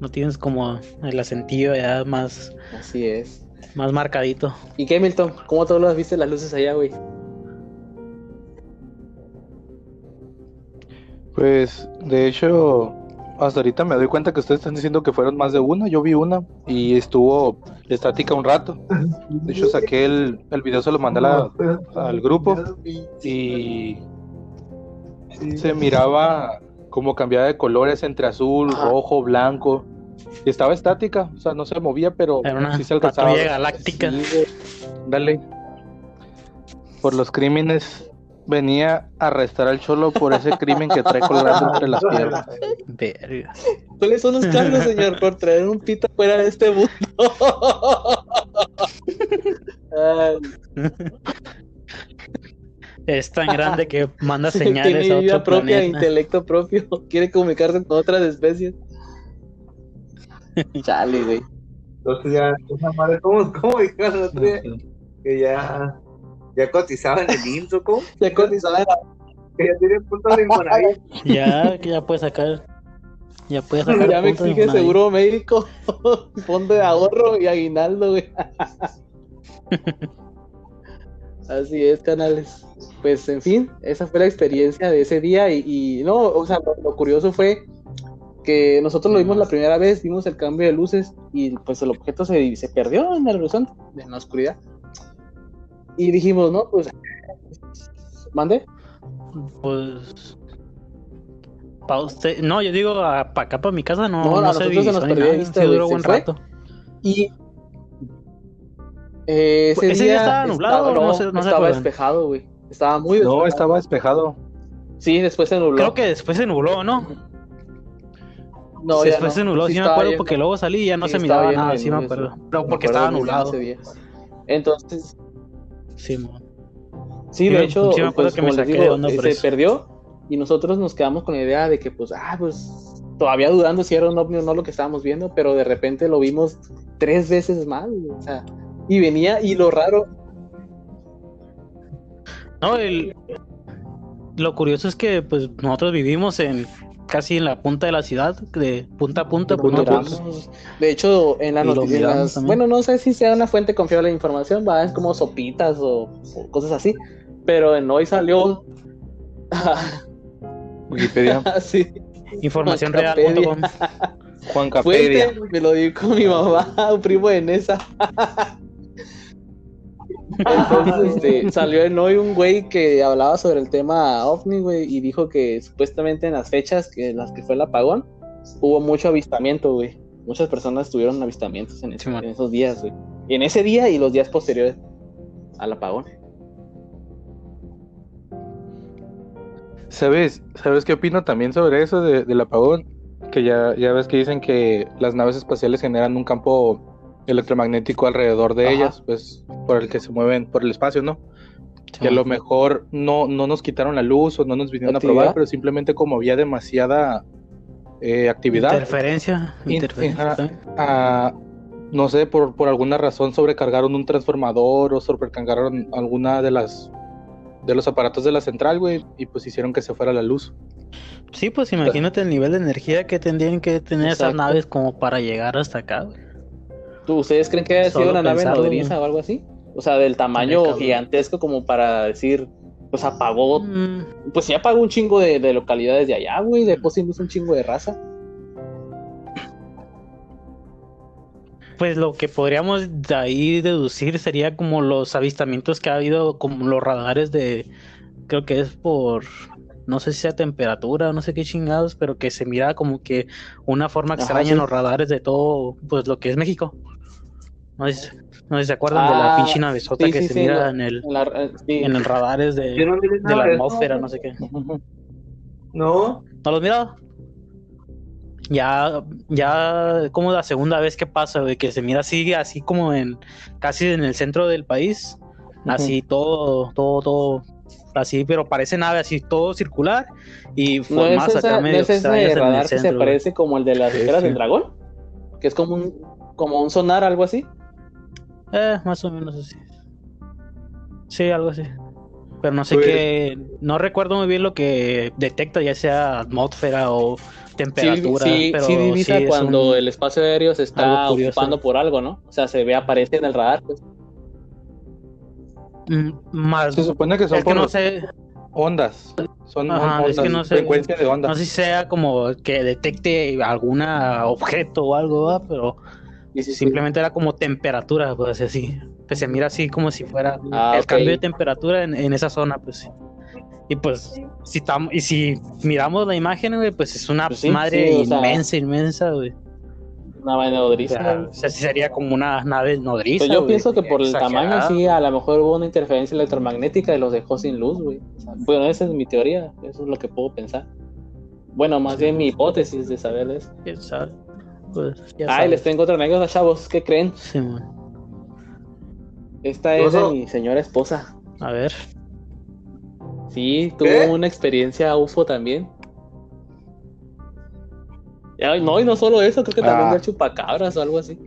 [0.00, 3.46] no tienes como el acentillo ya más, Así es.
[3.74, 4.54] más marcadito.
[4.76, 5.32] ¿Y qué, Milton?
[5.46, 6.90] ¿Cómo todos los viste las luces allá, güey?
[11.34, 12.92] Pues, de hecho,
[13.38, 15.88] hasta ahorita me doy cuenta que ustedes están diciendo que fueron más de una.
[15.88, 18.76] Yo vi una y estuvo estática un rato.
[19.30, 21.50] De hecho, saqué el, el video, se lo mandé la-
[21.94, 22.56] al grupo
[23.22, 23.96] y
[25.56, 28.90] se miraba como cambiaba de colores entre azul, Ajá.
[28.90, 29.84] rojo, blanco.
[30.44, 33.34] Y estaba estática, o sea, no se movía, pero Era una sí se alcanzaba.
[33.34, 34.10] galáctica.
[34.10, 34.44] Sí.
[35.08, 35.40] Dale.
[37.00, 38.06] Por los crímenes.
[38.46, 42.46] Venía a arrestar al cholo por ese crimen que trae colgando entre las piernas.
[42.88, 43.52] Verga.
[43.98, 46.90] ¿Cuáles son los cargos, señor, por traer un pito fuera de este mundo?
[53.18, 55.98] Es tan grande que manda tiene señales a vida otro propia, planeta.
[55.98, 58.74] intelecto propio, quiere comunicarse con otras especies.
[60.82, 61.40] Chale, güey.
[61.98, 64.62] Entonces ya, esa madre, ¿cómo, cómo dijeron el otro día?
[65.22, 66.00] Que ya,
[66.56, 68.02] ya cotizaba en el IMSS, ¿o cómo?
[68.20, 68.98] Ya cotizaba en la-
[69.58, 70.98] Que ya tiene puntos de Infonavit.
[71.24, 72.64] Ya, que ya puedes sacar.
[73.48, 74.08] Ya puedes sacar.
[74.08, 75.66] Ya me exige seguro médico,
[76.46, 78.32] fondo de ahorro y aguinaldo, güey.
[81.48, 82.64] Así es, canales.
[83.02, 86.58] Pues, en fin, esa fue la experiencia de ese día y, y no, o sea,
[86.64, 87.64] lo, lo curioso fue
[88.44, 91.90] que nosotros lo vimos la primera vez, vimos el cambio de luces y pues el
[91.90, 94.56] objeto se, se perdió en el horizonte, en la oscuridad.
[95.96, 96.88] Y dijimos, no, pues,
[98.32, 98.64] mande.
[99.62, 100.36] Pues.
[101.86, 102.40] Pa' usted.
[102.42, 104.92] No, yo digo, para acá, para mi casa, no, No, a no, se nosotros se
[104.92, 106.18] nos perdió nada, vista, güey, duró se buen fue.
[106.18, 106.36] rato.
[107.02, 107.32] Y
[109.26, 111.82] eh, ese, ¿Ese día estaba nublado no no, se- no se estaba acuerdan?
[111.82, 112.48] despejado, güey.
[112.70, 113.46] Estaba muy No, despejado.
[113.46, 114.36] estaba despejado.
[114.98, 115.76] Sí, después se nubló.
[115.76, 117.06] Creo que después se nubló, ¿no?
[118.82, 119.34] no, después no.
[119.34, 121.52] se nubló, sí, me estaba acuerdo, porque luego salí y ya no Sí, se miraba
[121.52, 122.34] nada, sí me acuerdo.
[122.50, 123.48] Pero Me porque acuerdo estaba nublado.
[123.48, 123.76] ese día.
[124.46, 125.16] Entonces,
[125.96, 126.38] Sí, mo.
[126.38, 126.44] sí,
[127.30, 129.16] Sí, de me- hecho, sí me acuerdo pues, que me saqué digo, de onda eh,
[129.16, 129.42] por se eso.
[129.42, 129.86] perdió
[130.30, 132.70] y nosotros nos quedamos con la idea de que, pues, ah, pues,
[133.18, 136.08] todavía dudando si era un ovni o no lo que estábamos viendo, pero de repente
[136.08, 136.58] lo vimos
[136.98, 138.44] tres veces más, o sea,
[138.88, 140.06] y venía, y lo raro,
[142.60, 143.14] No, el...
[144.36, 146.66] lo curioso es que pues nosotros vivimos en
[147.10, 150.20] casi en la punta de la ciudad, de punta a punta, no, miramos.
[150.20, 154.14] pues, De hecho, en la noticia, bueno, no sé si sea una fuente confiable de
[154.14, 156.94] información, va, es como sopitas o, o cosas así,
[157.44, 158.64] pero en hoy salió
[160.90, 161.38] Wikipedia.
[161.54, 161.92] así,
[162.42, 163.60] información real.com.
[164.54, 165.24] Juan Capedia.
[165.26, 167.78] fuente, me lo dijo mi mamá, un primo de Nesa.
[170.46, 175.00] Entonces, este, salió en hoy un güey que hablaba sobre el tema ovni, güey, y
[175.00, 178.04] dijo que supuestamente en las fechas que en las que fue el apagón
[178.60, 179.98] hubo mucho avistamiento, güey.
[180.26, 182.24] Muchas personas tuvieron avistamientos en, ese- Sí, man.
[182.24, 182.92] en esos días, güey.
[183.28, 184.76] Y en ese día y los días posteriores
[185.58, 186.04] al apagón.
[189.88, 190.42] ¿Sabes?
[190.62, 192.84] ¿Sabes qué opino también sobre eso de- del apagón?
[193.32, 196.89] Que ya, ya ves que dicen que las naves espaciales generan un campo
[197.32, 198.72] electromagnético alrededor de Ajá.
[198.74, 201.18] ellas, pues por el que se mueven por el espacio, ¿no?
[202.00, 205.00] que a lo mejor no, no nos quitaron la luz o no nos vinieron a
[205.00, 207.24] probar, pero simplemente como había demasiada
[208.00, 210.36] eh, actividad, Interferencia, In- interferencia.
[211.92, 216.90] no sé, por, por alguna razón sobrecargaron un transformador o sobrecargaron alguna de las
[217.66, 220.54] de los aparatos de la central, güey, y pues hicieron que se fuera la luz.
[221.32, 225.20] Sí, pues imagínate el nivel de energía que tendrían que tener esas naves como para
[225.20, 226.16] llegar hasta acá, güey.
[227.06, 229.42] ¿Tú, ¿Ustedes creen que haya sido una nave nodriza o algo así?
[229.74, 232.48] O sea, del tamaño gigantesco como para decir,
[232.90, 236.90] pues apagó, Mm, pues sí apagó un chingo de, de localidades de allá, güey, dejó
[236.90, 237.96] sin luz un chingo de raza.
[241.78, 246.66] Pues lo que podríamos de ahí deducir sería como los avistamientos que ha habido, como
[246.66, 247.66] los radares de,
[248.26, 249.24] creo que es por,
[249.90, 253.02] no sé si sea temperatura o no sé qué chingados, pero que se mira como
[253.02, 253.26] que
[253.66, 254.52] una forma Ajá, extraña sí.
[254.52, 256.74] en los radares de todo, pues lo que es México.
[257.76, 258.08] No sé, si-
[258.48, 260.70] no sé si se acuerdan de la Ah, pinche navezota sí, que sí, se mira
[260.70, 264.32] en el, la- eh, en radares de, no de la de atmósfera, no sé qué.
[265.72, 266.96] No, ¿No lo has mirado?
[268.48, 272.92] Ya, ya como la segunda vez que pasa, güey, que se mira así, así como
[272.92, 273.16] en,
[273.60, 275.16] casi en el centro del país,
[275.66, 277.44] así todo, todo, todo,
[277.94, 280.06] así, pero parece nave así, todo circular
[280.56, 283.34] y No es, formas acá no es ese extrañas en el radar que se parece
[283.34, 284.26] como el de las esferas sí.
[284.26, 284.64] del dragón,
[285.40, 285.94] que es como un,
[286.36, 287.44] como un sonar, algo así.
[288.52, 289.56] Eh, más o menos así.
[291.08, 291.62] Sí, algo así.
[292.42, 296.90] Pero no sé Pues- qué, no recuerdo muy bien lo que detecta, ya sea atmósfera
[296.90, 297.16] o
[297.56, 301.76] temperatura, sí, sí, pero sí divisa cuando un- el espacio aéreo se está ocupando por
[301.76, 302.22] algo, ¿no?
[302.26, 303.62] O sea, se ve, aparece en el radar.
[303.62, 303.82] Pues.
[306.32, 308.02] Más, Se supone que son es que por no sé,
[308.52, 309.14] ondas.
[309.46, 310.56] Son Ajá, on- es ondas, que no sé.
[310.56, 311.38] frecuencia de No ondas.
[311.38, 315.42] sé si sea como que detecte algún objeto o algo, ¿verdad?
[315.48, 315.76] pero
[316.34, 316.58] Y sí, sí.
[316.60, 318.78] simplemente era como temperatura, pues así.
[319.08, 322.30] Pues se mira así como si fuera Ah, el cambio de temperatura en, en esa
[322.30, 322.88] zona, pues.
[323.68, 324.12] Y pues,
[324.44, 328.56] si tam- y si miramos la imagen, güey, pues es una Pues madre sea, inmensa,
[328.56, 329.32] inmensa, güey.
[330.22, 330.98] Una vaina O nodriza.
[331.02, 333.24] sea, o sea, sí sería como una nave nodriza.
[333.26, 336.14] Pues yo güey, pienso que por el tamaño, sí, a lo mejor hubo una interferencia
[336.14, 338.00] electromagnética y los dejó sin luz, güey.
[338.16, 340.66] O sea, bueno, esa es mi teoría, eso es lo que puedo pensar.
[341.54, 343.50] Bueno, más bien mi hipótesis de saber eso.
[343.64, 344.12] ¿Quién sabe?
[344.72, 345.50] Pues, ya Ay, sabes.
[345.50, 346.68] les tengo otra anécdota, chavos.
[346.68, 347.12] ¿Qué creen?
[347.16, 347.68] Sí, man.
[349.42, 351.16] Esta ¿Qué es de mi señora esposa.
[351.40, 351.72] A ver.
[353.30, 354.08] Sí, tuvo ¿Qué?
[354.10, 355.68] una experiencia UFO también.
[358.40, 359.92] No, y no solo eso, creo que también Ah.
[359.92, 361.18] del chupacabras o algo así.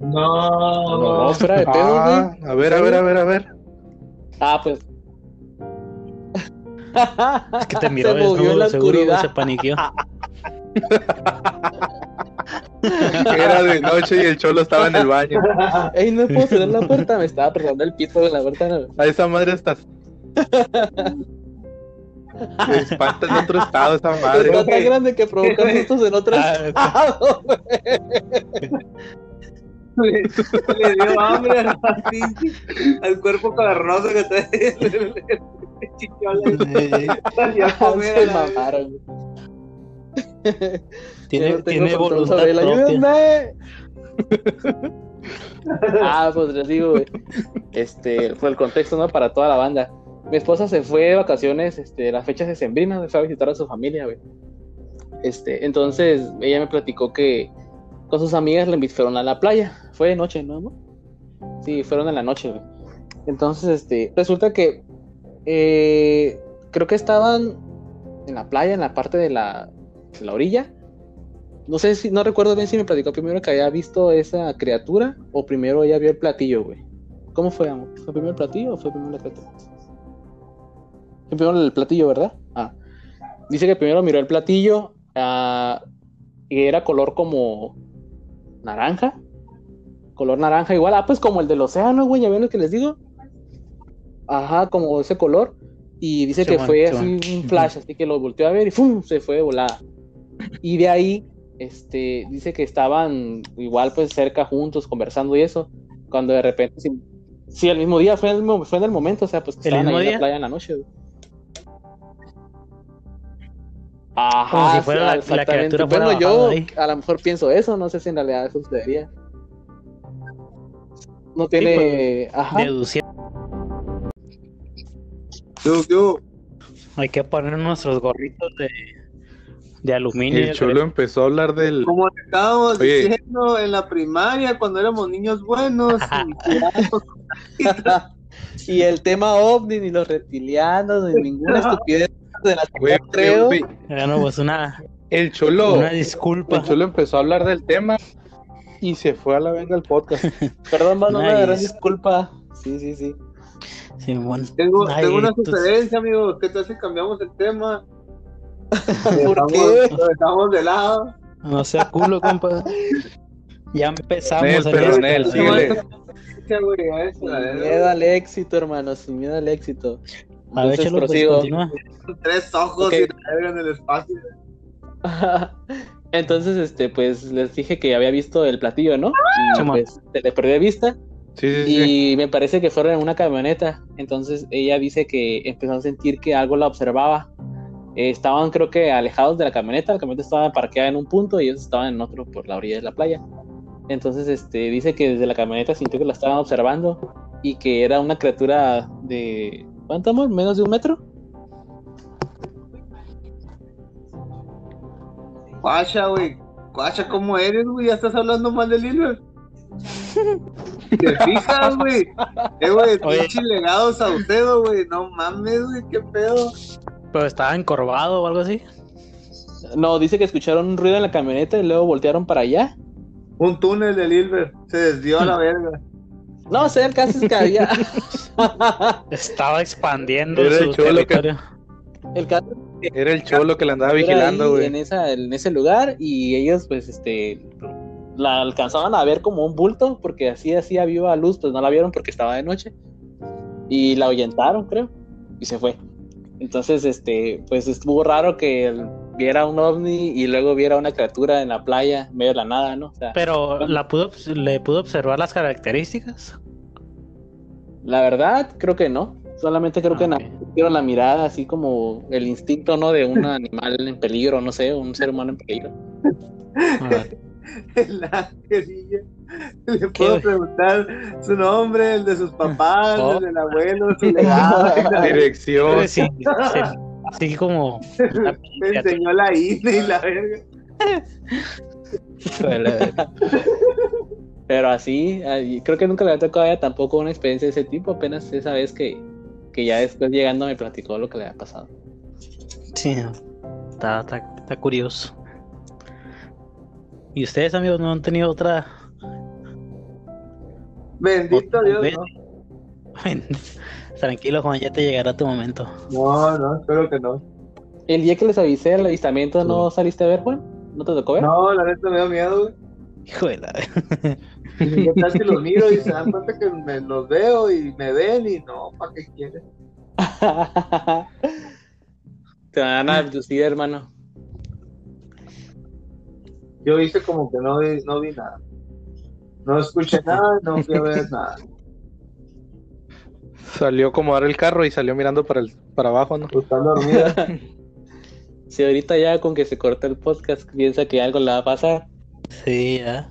[0.00, 2.50] no, No, fuera de pedo, Ah, güey.
[2.50, 3.46] a ver, a ver, a ver, a ver.
[4.40, 4.78] Ah, pues.
[7.60, 9.20] Es que te miró Se movió en la desnudo, seguro, oscuridad.
[9.20, 9.76] se paniqueó.
[12.82, 15.40] Era de noche y el cholo estaba en el baño.
[15.94, 18.68] Ey, no puedo cerrar la puerta, me estaba apretando el pito de la puerta.
[18.68, 18.86] no.
[18.98, 19.86] A esa madre estás.
[22.68, 24.48] Me espanta en otro estado esa madre.
[24.50, 27.42] Está tan grande que provoca sustos en otro Ah, estado,
[29.96, 30.22] le,
[30.78, 31.78] le dio hambre al,
[33.02, 34.48] al cuerpo cavernoso que está
[35.98, 37.20] chichola.
[37.36, 39.00] Salió a comer a Se la- mamaron, güey.
[41.28, 42.84] Tiene, no tiene voluntad sobre él, propia.
[42.86, 43.54] ¡Ayúdenme!
[46.02, 47.06] ah, pues les digo, güey.
[47.72, 49.08] Este, fue el contexto, ¿no?
[49.08, 49.90] Para toda la banda.
[50.30, 53.54] Mi esposa se fue de vacaciones, este, las fechas de sembrina, fue a visitar a
[53.54, 54.18] su familia, güey.
[55.22, 57.50] Este, entonces ella me platicó que
[58.08, 59.72] con sus amigas le invitaron a la playa.
[59.92, 60.72] Fue de noche, ¿no?
[61.62, 62.62] Sí, fueron en la noche, güey.
[63.26, 64.82] Entonces, este, resulta que
[65.46, 66.38] eh,
[66.70, 67.58] creo que estaban
[68.26, 69.70] en la playa, en la parte de la,
[70.20, 70.72] la orilla.
[71.66, 75.16] No sé si, no recuerdo bien si me platicó primero que había visto esa criatura
[75.32, 76.84] o primero ella vio el platillo, güey.
[77.32, 77.88] ¿Cómo fue, amor?
[78.04, 79.50] ¿Fue primero el platillo o fue primero la criatura?
[81.28, 82.34] Primero el platillo, ¿verdad?
[82.54, 82.72] Ah.
[83.50, 85.82] Dice que primero miró el platillo ah,
[86.48, 87.76] y era color como
[88.62, 89.18] naranja.
[90.14, 90.94] Color naranja igual.
[90.94, 92.22] Ah, pues como el del océano, güey.
[92.22, 92.96] ¿Ya ven lo que les digo?
[94.26, 95.56] Ajá, como ese color.
[96.00, 98.70] Y dice que fue sí, así un flash, así que lo volteó a ver y
[98.70, 99.02] ¡fum!
[99.02, 99.80] se fue de volada.
[100.60, 101.26] Y de ahí,
[101.58, 105.70] este, dice que estaban igual pues cerca juntos conversando y eso,
[106.10, 106.90] cuando de repente, sí,
[107.48, 109.68] sí, el mismo día, fue en el, fue en el momento, o sea, pues que
[109.68, 110.12] ¿El estaban ahí en día?
[110.12, 110.74] la playa en la noche.
[110.74, 110.86] güey.
[114.16, 116.66] Ajá, Como si sí, fuera la- criatura fuera Bueno, yo ahí.
[116.76, 119.10] a lo mejor pienso eso, no sé si en realidad eso sucedería.
[121.34, 122.58] No tiene, ajá.
[122.62, 123.12] Deduciendo.
[125.64, 126.18] Yo, yo,
[126.96, 128.68] Hay que poner nuestros gorritos de,
[129.82, 130.38] de aluminio.
[130.44, 131.84] El cholo empezó a hablar del.
[131.84, 133.08] como te estábamos Oye.
[133.08, 136.00] diciendo en la primaria, cuando éramos niños buenos,
[137.58, 137.64] y
[138.66, 142.08] y el tema ovni, ni los reptilianos, ni ninguna estupidez
[142.48, 143.46] de la Güey, creo.
[143.46, 146.56] güey, Bueno, pues una, El cholo, Una disculpa.
[146.56, 147.96] el cholo empezó a hablar del tema
[148.80, 150.24] y se fue a la venga el podcast.
[150.70, 152.30] Perdón, mano, una gran disculpa.
[152.62, 153.14] Sí, sí, sí.
[153.98, 154.44] Sí, bueno.
[154.56, 156.38] Tengo, Ay, tengo una tú- sugerencia, amigo.
[156.38, 157.84] ¿Qué tal si cambiamos el tema?
[159.24, 159.88] ¿Por qué?
[159.96, 161.14] Lo dejamos de lado.
[161.42, 162.64] No sea culo, compa.
[163.72, 164.42] Ya empezamos.
[164.44, 165.82] Nel, a pero ver- Nel, Sí, síguele.
[166.46, 170.00] Sin miedo al éxito, hermano, sin miedo al éxito.
[170.56, 171.72] A ver, Entonces, chelo, pues continúa.
[172.22, 172.96] Tres ojos y
[173.48, 174.16] en el espacio.
[176.12, 179.08] Entonces, este, pues les dije que había visto el platillo, ¿no?
[179.08, 179.76] Y Simón.
[179.80, 180.96] pues se le perdió de vista
[181.34, 182.12] Sí, sí, sí.
[182.12, 183.82] y me parece que fueron en una camioneta.
[183.96, 187.28] Entonces ella dice que empezó a sentir que algo la observaba.
[187.96, 191.40] Eh, estaban creo que alejados de la camioneta, la camioneta estaba parqueada en un punto
[191.40, 193.20] y ellos estaban en otro por la orilla de la playa.
[193.88, 197.12] Entonces, este, dice que desde la camioneta sintió que la estaban observando
[197.42, 200.28] y que era una criatura de ¿cuánto amor?
[200.28, 200.98] ¿Menos de un metro?
[205.60, 206.36] Guacha, güey.
[206.72, 207.86] Guacha, ¿cómo eres, güey?
[207.86, 209.18] Ya estás hablando mal del Lillard.
[210.90, 212.06] ¿Te fijas, güey?
[212.60, 214.86] Eh, güey, pinche legado Saucedo, güey.
[214.88, 216.52] No mames, güey, qué pedo.
[217.12, 218.62] Pero estaba encorvado o algo así.
[219.76, 222.76] No, dice que escucharon un ruido en la camioneta y luego voltearon para allá.
[223.38, 224.54] Un túnel de Lilbert.
[224.68, 225.80] Se desvió a la verga.
[226.50, 227.68] No sé, el caso es que había.
[229.10, 231.38] Estaba expandiendo Era el cholo que- territorio.
[232.14, 232.46] el caso
[232.82, 234.66] Era el cholo que la andaba era vigilando, güey.
[234.66, 237.40] En, esa, en ese lugar y ellos pues este
[238.16, 241.70] la alcanzaban a ver como un bulto porque así hacía viva luz, pues no la
[241.70, 242.72] vieron porque estaba de noche
[243.68, 244.90] y la ahuyentaron creo
[245.40, 245.76] y se fue.
[246.40, 251.42] Entonces este pues estuvo raro que él viera un ovni y luego viera una criatura
[251.42, 252.86] en la playa en medio de la nada, ¿no?
[252.86, 256.38] O sea, Pero la pudo, le pudo observar las características.
[257.84, 259.16] la verdad creo que no.
[259.36, 260.38] Solamente creo que Ah, na- ok.
[260.46, 262.92] pusieron la mirada así como el instinto, ¿no?
[262.92, 265.70] De un animal en peligro, no sé, un ser humano en peligro.
[266.80, 267.04] Ah,
[267.88, 268.98] La querilla.
[269.66, 270.22] Le ¿Qué, puedo güey?
[270.22, 270.86] preguntar
[271.20, 273.18] su nombre, el de sus papás, Oh.
[273.18, 274.72] el del abuelo, su legado.
[275.02, 275.88] Dirección.
[275.88, 276.08] Sí, sí,
[277.18, 277.80] sí, como
[278.60, 280.42] Me enseñó la INE y la verga.
[284.46, 285.22] Pero así,
[285.64, 288.32] creo que nunca le había tocado a ella tampoco una experiencia de ese tipo, apenas
[288.32, 289.00] esa vez que,
[289.52, 291.68] que ya después llegando me platicó lo que le había pasado.
[292.74, 292.96] Sí,
[293.70, 295.16] está, está, está curioso.
[297.14, 298.66] ¿Y ustedes, amigos, no han tenido otra?
[300.98, 301.94] Bendito Otra Dios, vez.
[301.96, 302.23] ¿no?
[304.00, 305.66] Tranquilo, Juan, ya te llegará tu momento.
[305.90, 307.22] No, no, espero que no.
[307.86, 310.42] El día que les avisé el avistamiento, ¿no saliste a ver, Juan?
[310.74, 311.22] ¿No te tocó ver?
[311.22, 312.54] No, la neta me da miedo, güey.
[313.04, 313.52] Hijo de la...
[314.58, 317.92] ¿Qué tal si los miro y se dan cuenta que me los veo y me
[317.92, 319.42] ven y no, ¿para qué quieren?
[322.52, 323.92] Te van a abducir, hermano.
[326.64, 328.38] Yo hice como que no vi, no vi nada.
[329.44, 331.36] No escuché nada, no fui a ver nada.
[333.52, 336.26] Salió a acomodar el carro y salió mirando para, el, para abajo, ¿no?
[336.26, 337.14] Están dormidas.
[338.48, 341.44] Si ahorita ya con que se cortó el podcast piensa que algo le va a
[341.44, 341.88] pasar.
[342.44, 343.10] Sí, ya.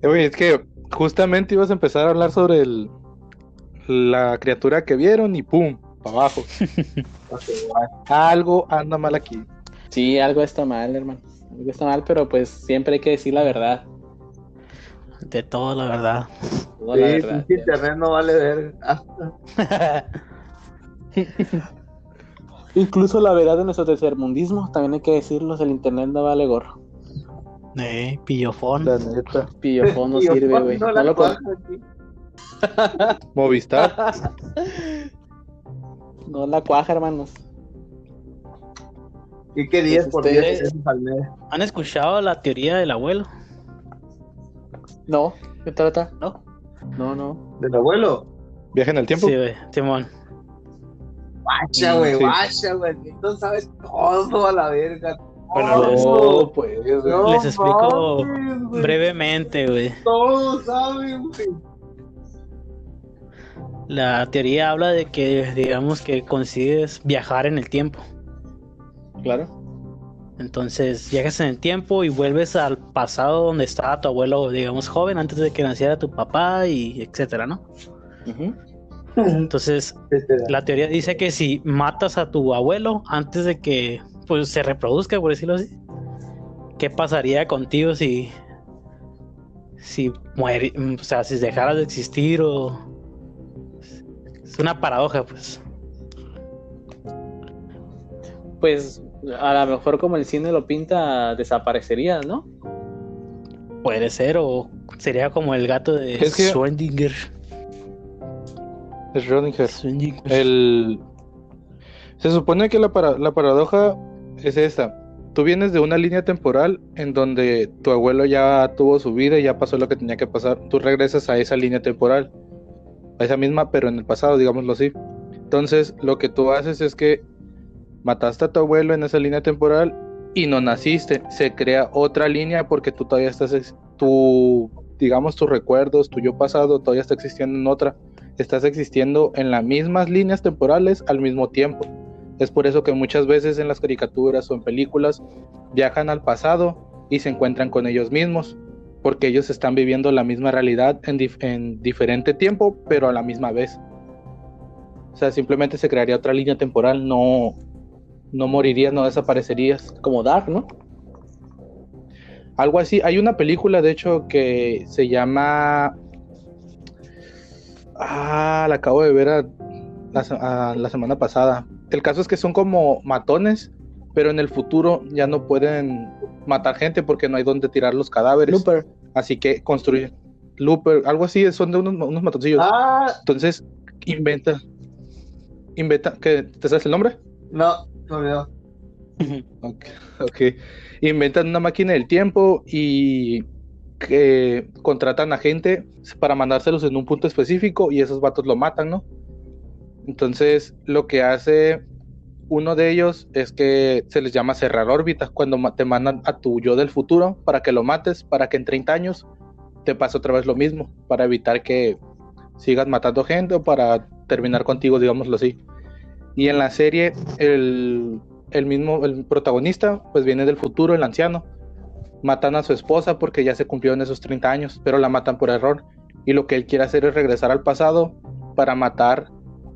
[0.00, 2.88] Eh, Oye, es que justamente ibas a empezar a hablar sobre el,
[3.88, 5.76] la criatura que vieron y ¡pum!
[6.04, 6.44] Para abajo.
[8.06, 9.42] Algo anda mal aquí.
[9.88, 11.20] Sí, algo está mal, hermano.
[11.50, 13.84] Algo está mal, pero pues siempre hay que decir la verdad.
[15.26, 16.26] De todo, la verdad.
[16.78, 17.44] Toda la Sí, verdad.
[17.48, 18.74] internet no vale ver.
[22.74, 26.80] Incluso la verdad de nuestro tercermundismo, también hay que decirlo, el internet no vale gorro.
[27.78, 28.84] eh, pillofón.
[28.84, 29.46] La neta.
[29.60, 30.78] Pillofón no sirve, güey.
[30.78, 31.80] no No la lo cuaja con- aquí.
[33.34, 33.94] Movistar.
[36.28, 37.32] no la cuaja, hermanos.
[39.54, 41.28] ¿Y qué días Pues por ustedes- día pesos al mes?
[41.50, 43.26] ¿Han escuchado la teoría del abuelo?
[45.06, 45.32] No,
[45.64, 46.10] ¿qué trata?
[46.20, 46.42] No.
[46.98, 47.58] No, no.
[47.60, 48.26] ¿Del abuelo?
[48.74, 49.26] Viaje en el tiempo.
[49.28, 50.06] Sí, güey, Simón.
[51.42, 52.24] Guacha, Mm, güey, sí.
[52.24, 52.92] guacha, güey.
[53.04, 55.16] Entonces sabes todo a la verga.
[55.54, 56.52] Bueno, les- todo.
[56.52, 56.78] pues.
[57.04, 58.82] No les explico mames.
[58.82, 59.92] Brevemente, güey.
[60.04, 61.48] Todos saben, güey.
[63.88, 67.98] La teoría habla de que, digamos, que consigues viajar en el tiempo.
[69.22, 69.46] Claro.
[70.38, 75.18] Entonces viajas en el tiempo y vuelves al pasado donde estaba tu abuelo, digamos, joven,
[75.18, 77.62] antes de que naciera tu papá y etcétera, ¿no?
[79.16, 79.94] Entonces,
[80.48, 85.20] la teoría dice que si matas a tu abuelo antes de que pues se reproduzca,
[85.20, 85.68] por decirlo así,
[86.78, 88.30] ¿qué pasaría contigo si
[89.82, 92.78] si muere, o sea, si dejaras de existir o
[94.44, 95.60] es una paradoja, pues.
[98.60, 99.02] Pues
[99.38, 102.46] A lo mejor como el cine lo pinta, desaparecería, ¿no?
[103.84, 107.12] Puede ser, o sería como el gato de Es que- Schrödinger.
[109.14, 109.68] Schrödinger.
[109.68, 110.20] Schrödinger.
[110.32, 110.98] El...
[112.18, 113.96] Se supone que la, para- la paradoja
[114.38, 114.98] es esta.
[115.34, 119.44] Tú vienes de una línea temporal en donde tu abuelo ya tuvo su vida y
[119.44, 120.58] ya pasó lo que tenía que pasar.
[120.68, 122.30] Tú regresas a esa línea temporal,
[123.18, 124.92] a esa misma, pero en el pasado, digámoslo así.
[125.34, 127.22] Entonces, lo que tú haces es que
[128.02, 129.94] mataste a tu abuelo en esa línea temporal
[130.34, 131.22] y no naciste.
[131.30, 136.36] Se crea otra línea porque tú todavía estás, ex- tu, digamos, tus recuerdos, tu yo
[136.36, 137.96] pasado todavía está existiendo en otra
[138.38, 141.86] estás existiendo en las mismas líneas temporales al mismo tiempo.
[142.38, 145.22] Es por eso que muchas veces en las caricaturas o en películas
[145.74, 148.56] viajan al pasado y se encuentran con ellos mismos,
[149.02, 153.52] porque ellos están viviendo la misma realidad en, en diferente tiempo, pero a la misma
[153.52, 153.78] vez.
[155.12, 157.54] O sea, simplemente se crearía otra línea temporal, no,
[158.32, 159.92] no morirías, no desaparecerías.
[160.00, 160.66] Como Dark, ¿no?
[162.56, 163.00] Algo así.
[163.04, 165.94] Hay una película, de hecho, que se llama.
[167.98, 169.44] Ah, la acabo de ver a-
[170.40, 171.66] a la semana pasada.
[171.90, 173.70] El caso es que son como matones,
[174.14, 176.10] pero en el futuro ya no pueden
[176.46, 178.52] matar gente porque no hay donde tirar los cadáveres.
[178.54, 178.86] Looper.
[179.14, 180.12] Así que construyen.
[180.56, 182.60] Looper, algo así, son de unos, unos matoncillos.
[182.62, 183.64] Ah, Entonces,
[184.06, 184.60] inventa.
[185.76, 186.14] Inventa.
[186.20, 187.18] ¿qué, ¿Te sabes el nombre?
[187.50, 188.48] no, no olvidó.
[189.60, 189.84] Ok,
[190.20, 190.40] ok.
[191.00, 193.44] Inventan una máquina del tiempo y
[194.00, 195.86] que contratan a gente
[196.18, 199.04] para mandárselos en un punto específico y esos vatos lo matan, ¿no?
[200.06, 201.82] Entonces, lo que hace
[202.48, 206.60] uno de ellos es que se les llama cerrar órbitas cuando te mandan a tu
[206.60, 209.26] yo del futuro para que lo mates, para que en 30 años
[209.84, 211.96] te pase otra vez lo mismo, para evitar que
[212.58, 215.58] sigas matando gente o para terminar contigo, digámoslo así.
[216.34, 221.44] Y en la serie, el, el mismo, el protagonista, pues viene del futuro, el anciano.
[222.22, 225.38] Matan a su esposa porque ya se cumplió en esos 30 años, pero la matan
[225.38, 225.84] por error.
[226.24, 228.14] Y lo que él quiere hacer es regresar al pasado
[228.54, 229.30] para matar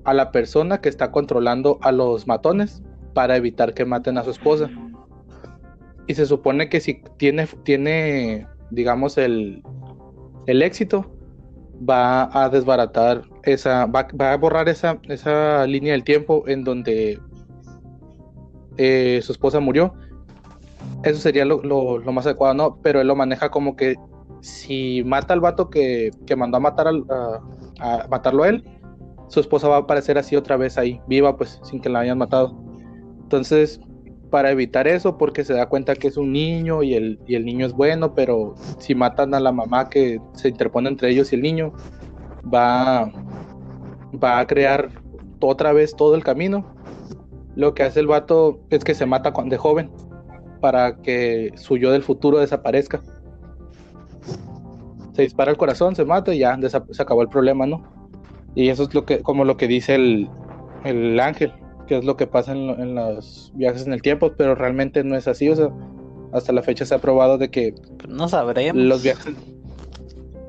[0.05, 4.31] a la persona que está controlando a los matones para evitar que maten a su
[4.31, 4.71] esposa.
[6.07, 9.62] Y se supone que si tiene, tiene digamos, el,
[10.47, 11.11] el éxito,
[11.88, 17.18] va a desbaratar esa, va, va a borrar esa, esa línea del tiempo en donde
[18.76, 19.94] eh, su esposa murió.
[21.02, 22.78] Eso sería lo, lo- más adecuado, ¿no?
[22.82, 23.96] Pero él lo maneja como que
[24.40, 27.40] si mata al vato que, que mandó a matar al, a,
[28.02, 28.64] a matarlo a él,
[29.28, 32.18] su esposa va a aparecer así otra vez ahí, viva, pues, sin que la hayan
[32.18, 32.56] matado.
[33.22, 33.80] Entonces,
[34.30, 37.44] para evitar eso, porque se da cuenta que es un niño y el, y el
[37.44, 41.37] niño es bueno, pero si matan a la mamá que se interpone entre ellos y
[41.37, 41.72] el niño,
[42.52, 43.11] va,
[44.22, 44.88] va a crear
[45.40, 46.64] otra vez todo el camino.
[47.54, 49.90] Lo que hace el vato es que se mata de joven
[50.61, 53.02] para que su yo del futuro desaparezca.
[55.14, 56.59] Se dispara el corazón, se mata y ya
[56.90, 57.82] se acabó el problema, ¿no?
[58.54, 60.28] Y eso es lo que, como lo que dice el,
[60.85, 61.52] el ángel,
[61.87, 65.16] que es lo que pasa en, en los viajes en el tiempo, pero realmente no
[65.16, 65.68] es así, o sea,
[66.32, 67.74] hasta la fecha se ha probado de que
[68.09, 68.82] No sabremos.
[68.82, 69.35] los viajes,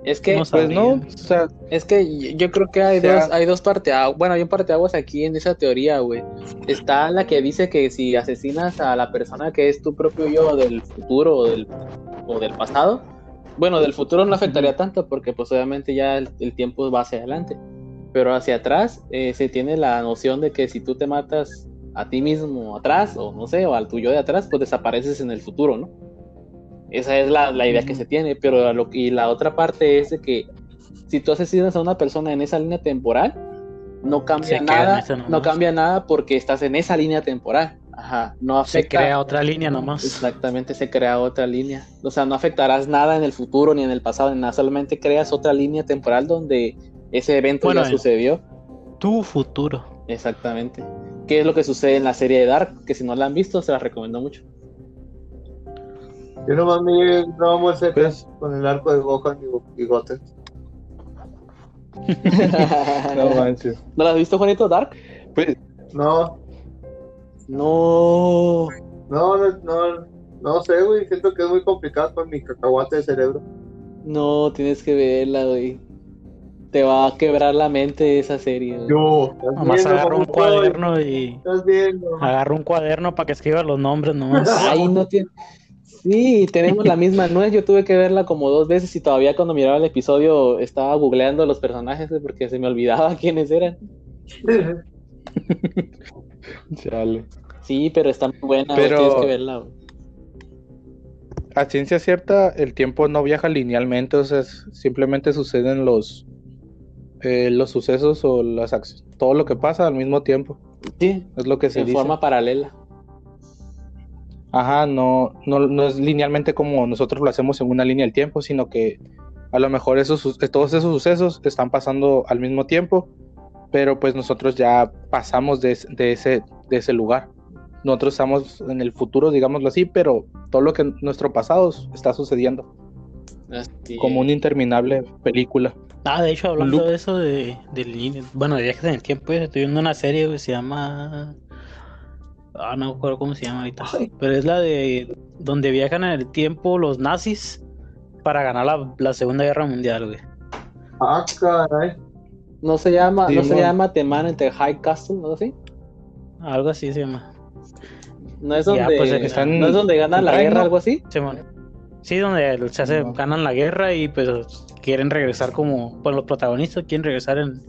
[0.08, 3.02] Es que, No pues no, o sea, es que yo- yo creo que hay O
[3.02, 6.24] sea- dos, hay dos parteaguas, bueno, hay un parteaguas aquí en esa teoría, güey.
[6.66, 10.56] Está la que dice que si asesinas a la persona que es tu propio yo
[10.56, 11.68] del futuro o del,
[12.26, 13.04] o del pasado,
[13.58, 17.18] bueno, del futuro no afectaría tanto porque pues obviamente ya el, el tiempo va hacia
[17.18, 17.58] adelante,
[18.14, 22.10] pero hacia atrás eh, se tiene la noción de que si tú te matas a
[22.10, 25.42] ti mismo atrás o no sé, o al tuyo de atrás, pues desapareces en el
[25.42, 25.90] futuro, ¿no?
[26.92, 30.10] Esa es la, la idea que se tiene, pero lo y la otra parte es
[30.10, 30.48] de que
[31.08, 33.34] si tú asesinas a una persona en esa línea temporal,
[34.04, 37.78] no cambia Se nada, no cambia nada porque estás en esa línea temporal.
[37.94, 39.00] Ajá, no Se afecta.
[39.00, 40.04] crea otra línea nomás.
[40.06, 41.86] Exactamente, se crea otra línea.
[42.04, 45.00] O sea, no afectarás nada en el futuro ni en el pasado, ni nada, solamente
[45.00, 46.78] creas otra línea temporal donde
[47.12, 48.42] ese evento Bueno, ya sucedió.
[49.00, 50.04] Tu futuro.
[50.08, 50.84] Exactamente.
[51.28, 52.86] ¿Qué es lo que sucede en la serie de Dark?
[52.86, 54.44] Que si no la han visto, se la recomiendo mucho.
[56.48, 59.38] Yo nomás miré Dragon Ball Z Pues- con el arco de Gohan
[59.78, 60.22] y, Goten.
[63.16, 63.84] no manches.
[63.96, 64.92] ¿No la has visto, Juanito, Dark?
[65.36, 65.58] Pues,
[65.94, 66.38] No,
[67.48, 68.68] No.
[69.10, 70.06] no, no, no,
[70.42, 71.08] no sé, güey.
[71.08, 73.42] Siento que es muy complicado con mi cacahuate de cerebro.
[74.06, 75.80] No, tienes que verla, güey.
[76.72, 78.76] Te va a quebrar la mente esa serie.
[78.76, 78.90] güey.
[78.90, 82.16] Yo, Nomás viendo cómo un estoy, cuaderno y Estás viendo.
[82.22, 84.48] agarra un cuaderno para que escriba los nombres nomás.
[84.70, 85.28] Ahí no tiene.
[86.10, 87.52] Sí, tenemos la misma nuez.
[87.52, 91.46] Yo tuve que verla como dos veces y todavía cuando miraba el episodio estaba googleando
[91.46, 93.78] los personajes porque se me olvidaba quiénes eran.
[96.76, 97.26] chale.
[97.62, 99.64] Sí, pero está muy buena, Pero- tienes que verla.
[101.56, 106.28] A ciencia cierta, el tiempo no viaja linealmente, o sea, simplemente suceden los,
[107.24, 110.60] eh, los sucesos o las acciones, todo lo que pasa al mismo tiempo,
[111.00, 111.98] Sí, es lo que se en dice.
[111.98, 112.76] forma paralela.
[114.52, 118.42] Ajá, no, no, no es linealmente como nosotros lo hacemos en una línea del tiempo,
[118.42, 118.98] sino que
[119.52, 123.10] a lo mejor esos, su- todos esos sucesos están pasando al mismo tiempo,
[123.72, 127.28] pero pues nosotros ya pasamos de, de ese, de ese lugar.
[127.84, 132.74] Nosotros estamos en el futuro, digámoslo así, pero todo lo que nuestro pasado está sucediendo,
[133.52, 135.74] Así como una interminable película.
[136.04, 136.88] Ah, de hecho, hablando Loop.
[136.88, 137.58] de eso de,
[138.34, 141.36] bueno, de viajes en el tiempo, estoy viendo una serie que se llama.
[142.58, 143.86] Ah, no me acuerdo cómo se llama ahorita.
[144.20, 147.64] Pero es la de donde viajan en el tiempo los nazis
[148.24, 150.18] para ganar la, la Segunda Guerra Mundial, güey.
[151.00, 151.96] Ah, caray.
[152.62, 155.38] No se llama, no se llama The Man in the High Castle, ¿no?
[155.38, 155.54] ¿Sí?
[156.42, 157.32] Algo así se llama.
[158.42, 160.62] No es Ya, donde, pues, están- no es donde ganan la guerra, no.
[160.62, 161.04] algo así.
[162.02, 163.14] Sí, donde se hace, No.
[163.14, 167.62] ganan la guerra y pues quieren regresar como, pues los protagonistas quieren regresar en,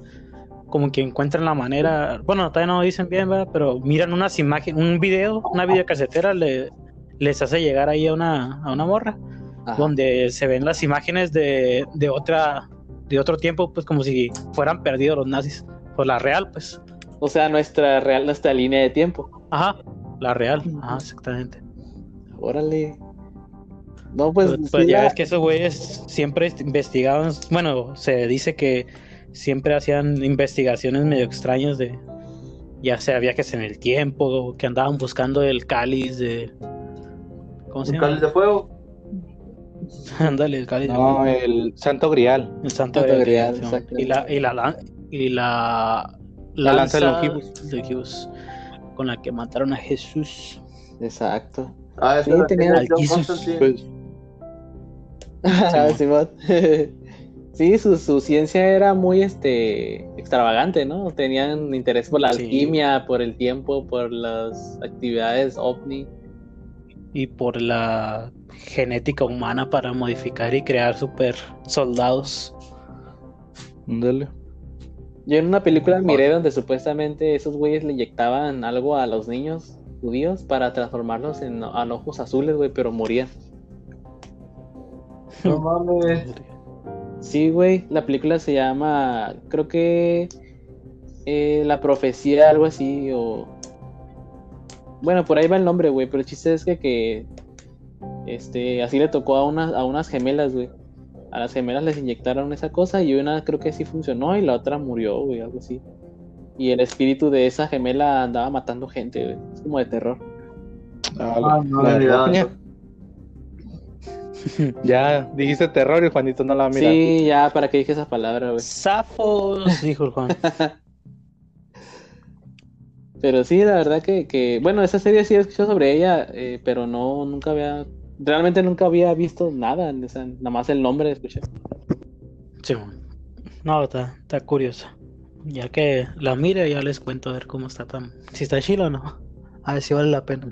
[0.68, 3.48] como que encuentran la manera, bueno, todavía no dicen bien, ¿verdad?
[3.52, 6.70] Pero miran unas imágenes, un video, una videocasetera le,
[7.18, 9.18] les hace llegar ahí a una, a una morra,
[9.66, 9.76] Ajá.
[9.76, 12.68] donde se ven las imágenes de, de otra,
[13.08, 15.64] de otro tiempo, pues como si fueran perdidos los nazis,
[15.96, 16.80] pues la real, pues,
[17.20, 19.30] O sea, nuestra real, nuestra línea de tiempo.
[19.50, 19.76] ajá,
[20.20, 21.60] la real, ajá, exactamente.
[22.40, 22.96] Órale.
[24.14, 28.26] No, pues, Pues, pues sí ya la- ves que esos güeyes siempre investigaban, bueno, se
[28.26, 28.86] dice que
[29.32, 31.98] siempre hacían investigaciones medio extrañas de,
[32.82, 36.52] ya sea viajes en el tiempo, que andaban buscando el cáliz de...
[37.70, 38.26] ¿Cómo se Un cáliz llama?
[38.26, 38.70] de fuego.
[40.18, 44.26] Ándale, el cáliz No, de el Santo Grial, el Santo Santo Grial, sí, y la
[44.28, 44.76] y la
[45.10, 46.18] y la,
[46.54, 47.06] La lanza de.
[47.06, 48.28] Longibus,
[48.96, 50.60] con la que mataron a Jesús.
[51.00, 51.72] Exacto.
[51.98, 52.84] Ah, Sí, tenía-.
[52.88, 53.58] Constantine.
[53.58, 53.86] pues,
[55.98, 56.28] Simón.
[57.58, 61.10] sí, su, su ciencia era muy este extravagante, ¿no?
[61.10, 62.44] Tenían interés por la Sí.
[62.44, 66.06] alquimia, por el tiempo, por las actividades ovni.
[67.12, 71.34] Y por la genética humana para modificar y crear super
[71.66, 72.54] soldados.
[73.88, 74.28] ándale.
[75.26, 79.78] Yo en una película miré donde supuestamente esos güeyes le inyectaban algo a los niños
[80.00, 83.28] judíos para transformarlos en a ojos azules, güey, pero morían.
[85.44, 86.34] No mames.
[87.20, 90.28] Sí, güey, la película se llama, creo que
[91.26, 93.46] eh, La Profecía, algo así, o...
[95.02, 97.26] Bueno, por ahí va el nombre, güey, pero el chiste es que,
[98.26, 100.70] este, así le tocó a unas, a unas gemelas, güey.
[101.30, 104.54] A las gemelas les inyectaron esa cosa y una creo que sí funcionó y la
[104.54, 105.80] otra murió, güey, algo así.
[106.56, 109.36] Y el espíritu de esa gemela andaba matando gente, güey.
[109.54, 110.18] Es como de terror.
[111.18, 112.48] Ah, no, la verdad.
[114.84, 116.92] Ya dijiste terror y Juanito no la va a mirar.
[116.92, 118.60] Sí, ya, ¿para qué dije esa palabra, güey?
[118.62, 120.28] Zafos, dijo el Juan.
[123.20, 126.60] Pero sí, la verdad que, que bueno, esa serie sí he escuchado sobre ella, eh,
[126.64, 127.84] pero no, nunca había,
[128.20, 131.40] realmente nunca había visto nada, o sea, nada más el nombre escuché.
[132.62, 132.74] Sí,
[133.64, 134.96] no, está, está curiosa.
[135.44, 138.12] Ya que la mire, ya les cuento a ver cómo está tan.
[138.32, 139.18] Si está chila o no.
[139.64, 140.46] A ver si vale la pena.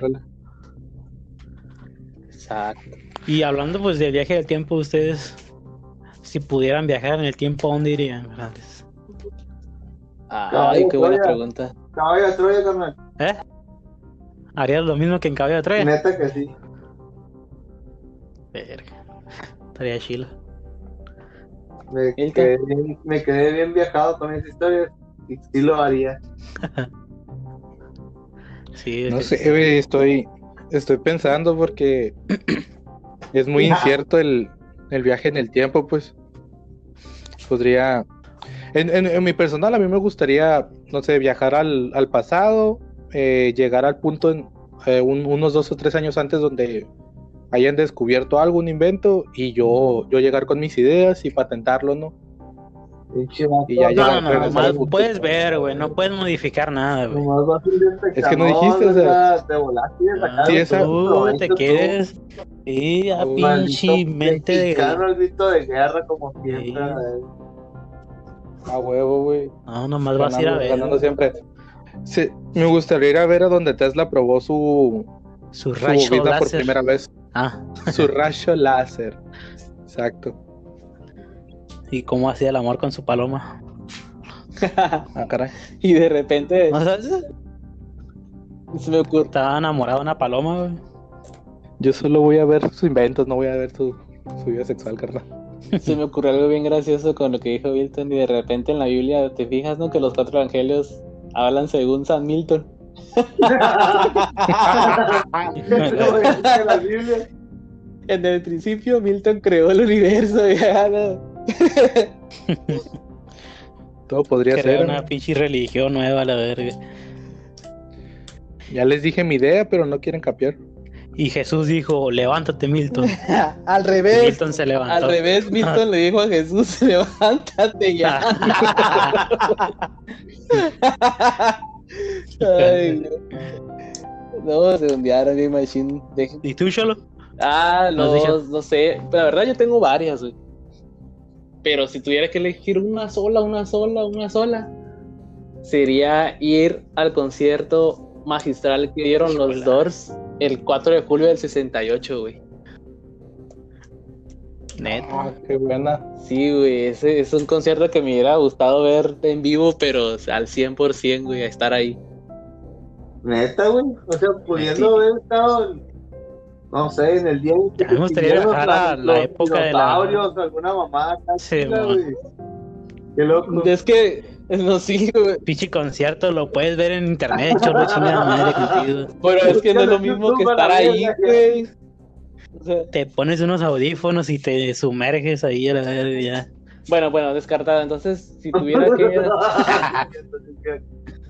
[2.47, 2.97] Exacto.
[3.27, 5.35] Y hablando pues del viaje del tiempo, ustedes,
[6.23, 8.29] si pudieran viajar en el tiempo, ¿a dónde irían?
[8.37, 8.85] Grandes?
[10.29, 11.31] Ay, Caballo qué buena Troya.
[11.31, 11.75] pregunta.
[11.93, 12.97] Caballo de Troya, carnal.
[13.19, 13.35] ¿Eh?
[14.55, 15.85] ¿Harías lo mismo que en Caballo de Troya?
[15.85, 16.47] Neta que sí.
[18.53, 19.05] Verga.
[19.69, 20.29] Estaría chila.
[21.93, 24.91] Me ¿El quedé, bien, me quedé bien viajado con esa historia.
[25.29, 26.21] Y sí lo haría.
[28.75, 30.29] Sí, es No que- sé, estoy,
[30.71, 32.15] estoy pensando porque
[33.33, 34.49] es muy incierto el,
[34.91, 36.15] el viaje en el tiempo, pues.
[37.49, 38.05] Podría.
[38.75, 42.79] En, en- en mi personal, a mí me gustaría, no sé, viajar al, al pasado,
[43.13, 44.49] eh, llegar al punto en
[44.87, 46.87] eh, un- unos dos o tres años antes donde
[47.53, 52.13] hayan descubierto algo, un invento, y yo, yo llegar con mis ideas y patentarlo, ¿no?
[53.15, 54.87] Y ya No, no, no, futuro.
[54.91, 57.25] puedes ver, güey, no puedes modificar nada, güey.
[57.25, 59.47] Nomás vas a ir de Es que no dijiste, o sea-.
[59.47, 62.21] Te volaste y Sí, esa- tú te quieres.
[62.65, 64.73] Sí, a Un pinche mente de.
[64.73, 66.83] el grito de guerra como siempre.
[68.67, 69.51] A huevo, güey.
[69.67, 71.33] No, nomás vas a ir a ver ganando siempre.
[72.05, 75.07] Sí, me gustaría ir a ver a donde Tesla probó su,
[75.53, 76.59] su su rayo bobina por láser.
[76.61, 77.09] primera vez.
[77.35, 77.61] Ah,
[77.93, 79.17] Su rayo láser.
[79.83, 80.35] Exacto.
[81.91, 83.63] Y cómo hacía el amor con su paloma.
[84.79, 85.51] Ah, caray.
[85.81, 87.11] y de repente, ¿No sabes?
[88.79, 89.25] Se me ocurre.
[89.27, 90.71] Estaba enamorado de una paloma, güey.
[91.79, 93.95] Yo solo voy a ver sus inventos, no voy a ver su,
[94.43, 95.25] su vida sexual, carnal.
[95.81, 98.79] Se me ocurrió algo bien gracioso con lo que dijo Milton y de repente en
[98.79, 99.91] la Biblia te fijas, ¿no?
[99.91, 101.03] Que los cuatro evangelios
[101.35, 102.67] hablan según San Milton.
[103.39, 105.21] la
[106.83, 107.29] Biblia.
[108.09, 110.49] En el principio Milton creó el universo.
[110.49, 111.36] Ya, no.
[114.09, 114.85] Todo podría Crea ser.
[114.85, 116.71] una pinche religión nueva, la verga.
[118.73, 120.57] Ya les dije mi idea, pero no quieren capiar.
[121.19, 123.09] Y Jesús dijo, levántate, Milton.
[123.67, 124.23] Al Y revés.
[124.25, 124.95] Milton se levantó.
[124.95, 128.21] Al revés, Milton le dijo a Jesús, levántate ya.
[132.41, 133.03] Ay,
[134.45, 134.71] no.
[134.71, 136.03] no, se hundiaron bien machine.
[136.17, 136.97] Dejen- ¿Y tú, Cholo?
[137.41, 139.01] Ah, No no, no sé.
[139.11, 140.35] Pero la verdad yo tengo varias, güey.
[141.67, 144.71] Pero si tuviera que elegir una sola, una sola, una sola,
[145.63, 149.65] sería ir al concierto magistral que dieron los.
[149.65, 152.41] Doors el 4 de julio del 68, güey.
[154.79, 155.09] Neta.
[155.11, 156.01] Ah, qué buena.
[156.23, 160.47] Sí, güey, ese es un concierto que me hubiera gustado ver en vivo, pero al
[160.47, 161.99] 100%, güey, a estar ahí.
[163.25, 163.87] Neta, güey.
[164.07, 165.75] O sea, pudiendo haber estado
[166.77, 169.13] no sé, en el día en que Ya me gustaría extinguieron viajar los- a la
[169.15, 171.65] los época de la- alguna mamá Sí.
[173.17, 173.63] Qué loco.
[173.65, 175.39] Es que, no sí, güey.
[175.39, 178.53] Pinche concierto lo puedes ver en internet, Cholo, chingada madre
[178.85, 179.07] contigo.
[179.23, 181.67] Pero es que no es lo mismo que estar ahí, güey.
[182.61, 186.47] O sea, Te pones unos audífonos y te sumerges ahí a la verga ya.
[186.89, 187.81] bueno, bueno, descartado.
[187.83, 189.21] Entonces, si tuviera que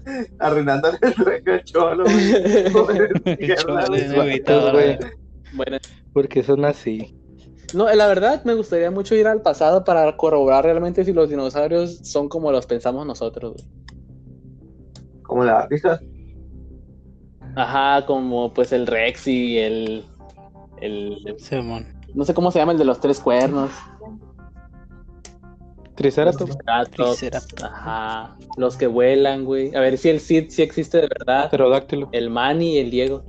[0.39, 2.73] Arruinándole el sueño al cholo, güey.
[2.73, 3.09] Pobre
[3.57, 4.15] Chole,
[4.73, 4.99] güey.
[5.57, 5.79] Bueno,
[6.13, 7.17] porque son así.
[7.75, 11.99] no, la verdad me gustaría mucho ir al pasado para corroborar realmente si los dinosaurios
[12.03, 13.55] son como los pensamos nosotros.
[13.55, 13.65] güey.
[15.23, 16.01] Como la artista.
[17.57, 20.05] Ajá, como pues el Rex y el,
[20.81, 21.87] el Simón.
[22.15, 23.71] no sé cómo se llama el de los tres cuernos.
[25.95, 26.59] Triceratops.
[26.59, 27.63] Triceratops, Triceratops.
[27.65, 29.75] Ajá, los que vuelan, güey.
[29.75, 31.49] A ver si el Cid sí existe de verdad.
[31.49, 32.11] Pterodáctilo.
[32.13, 33.25] El Manny y el Diego.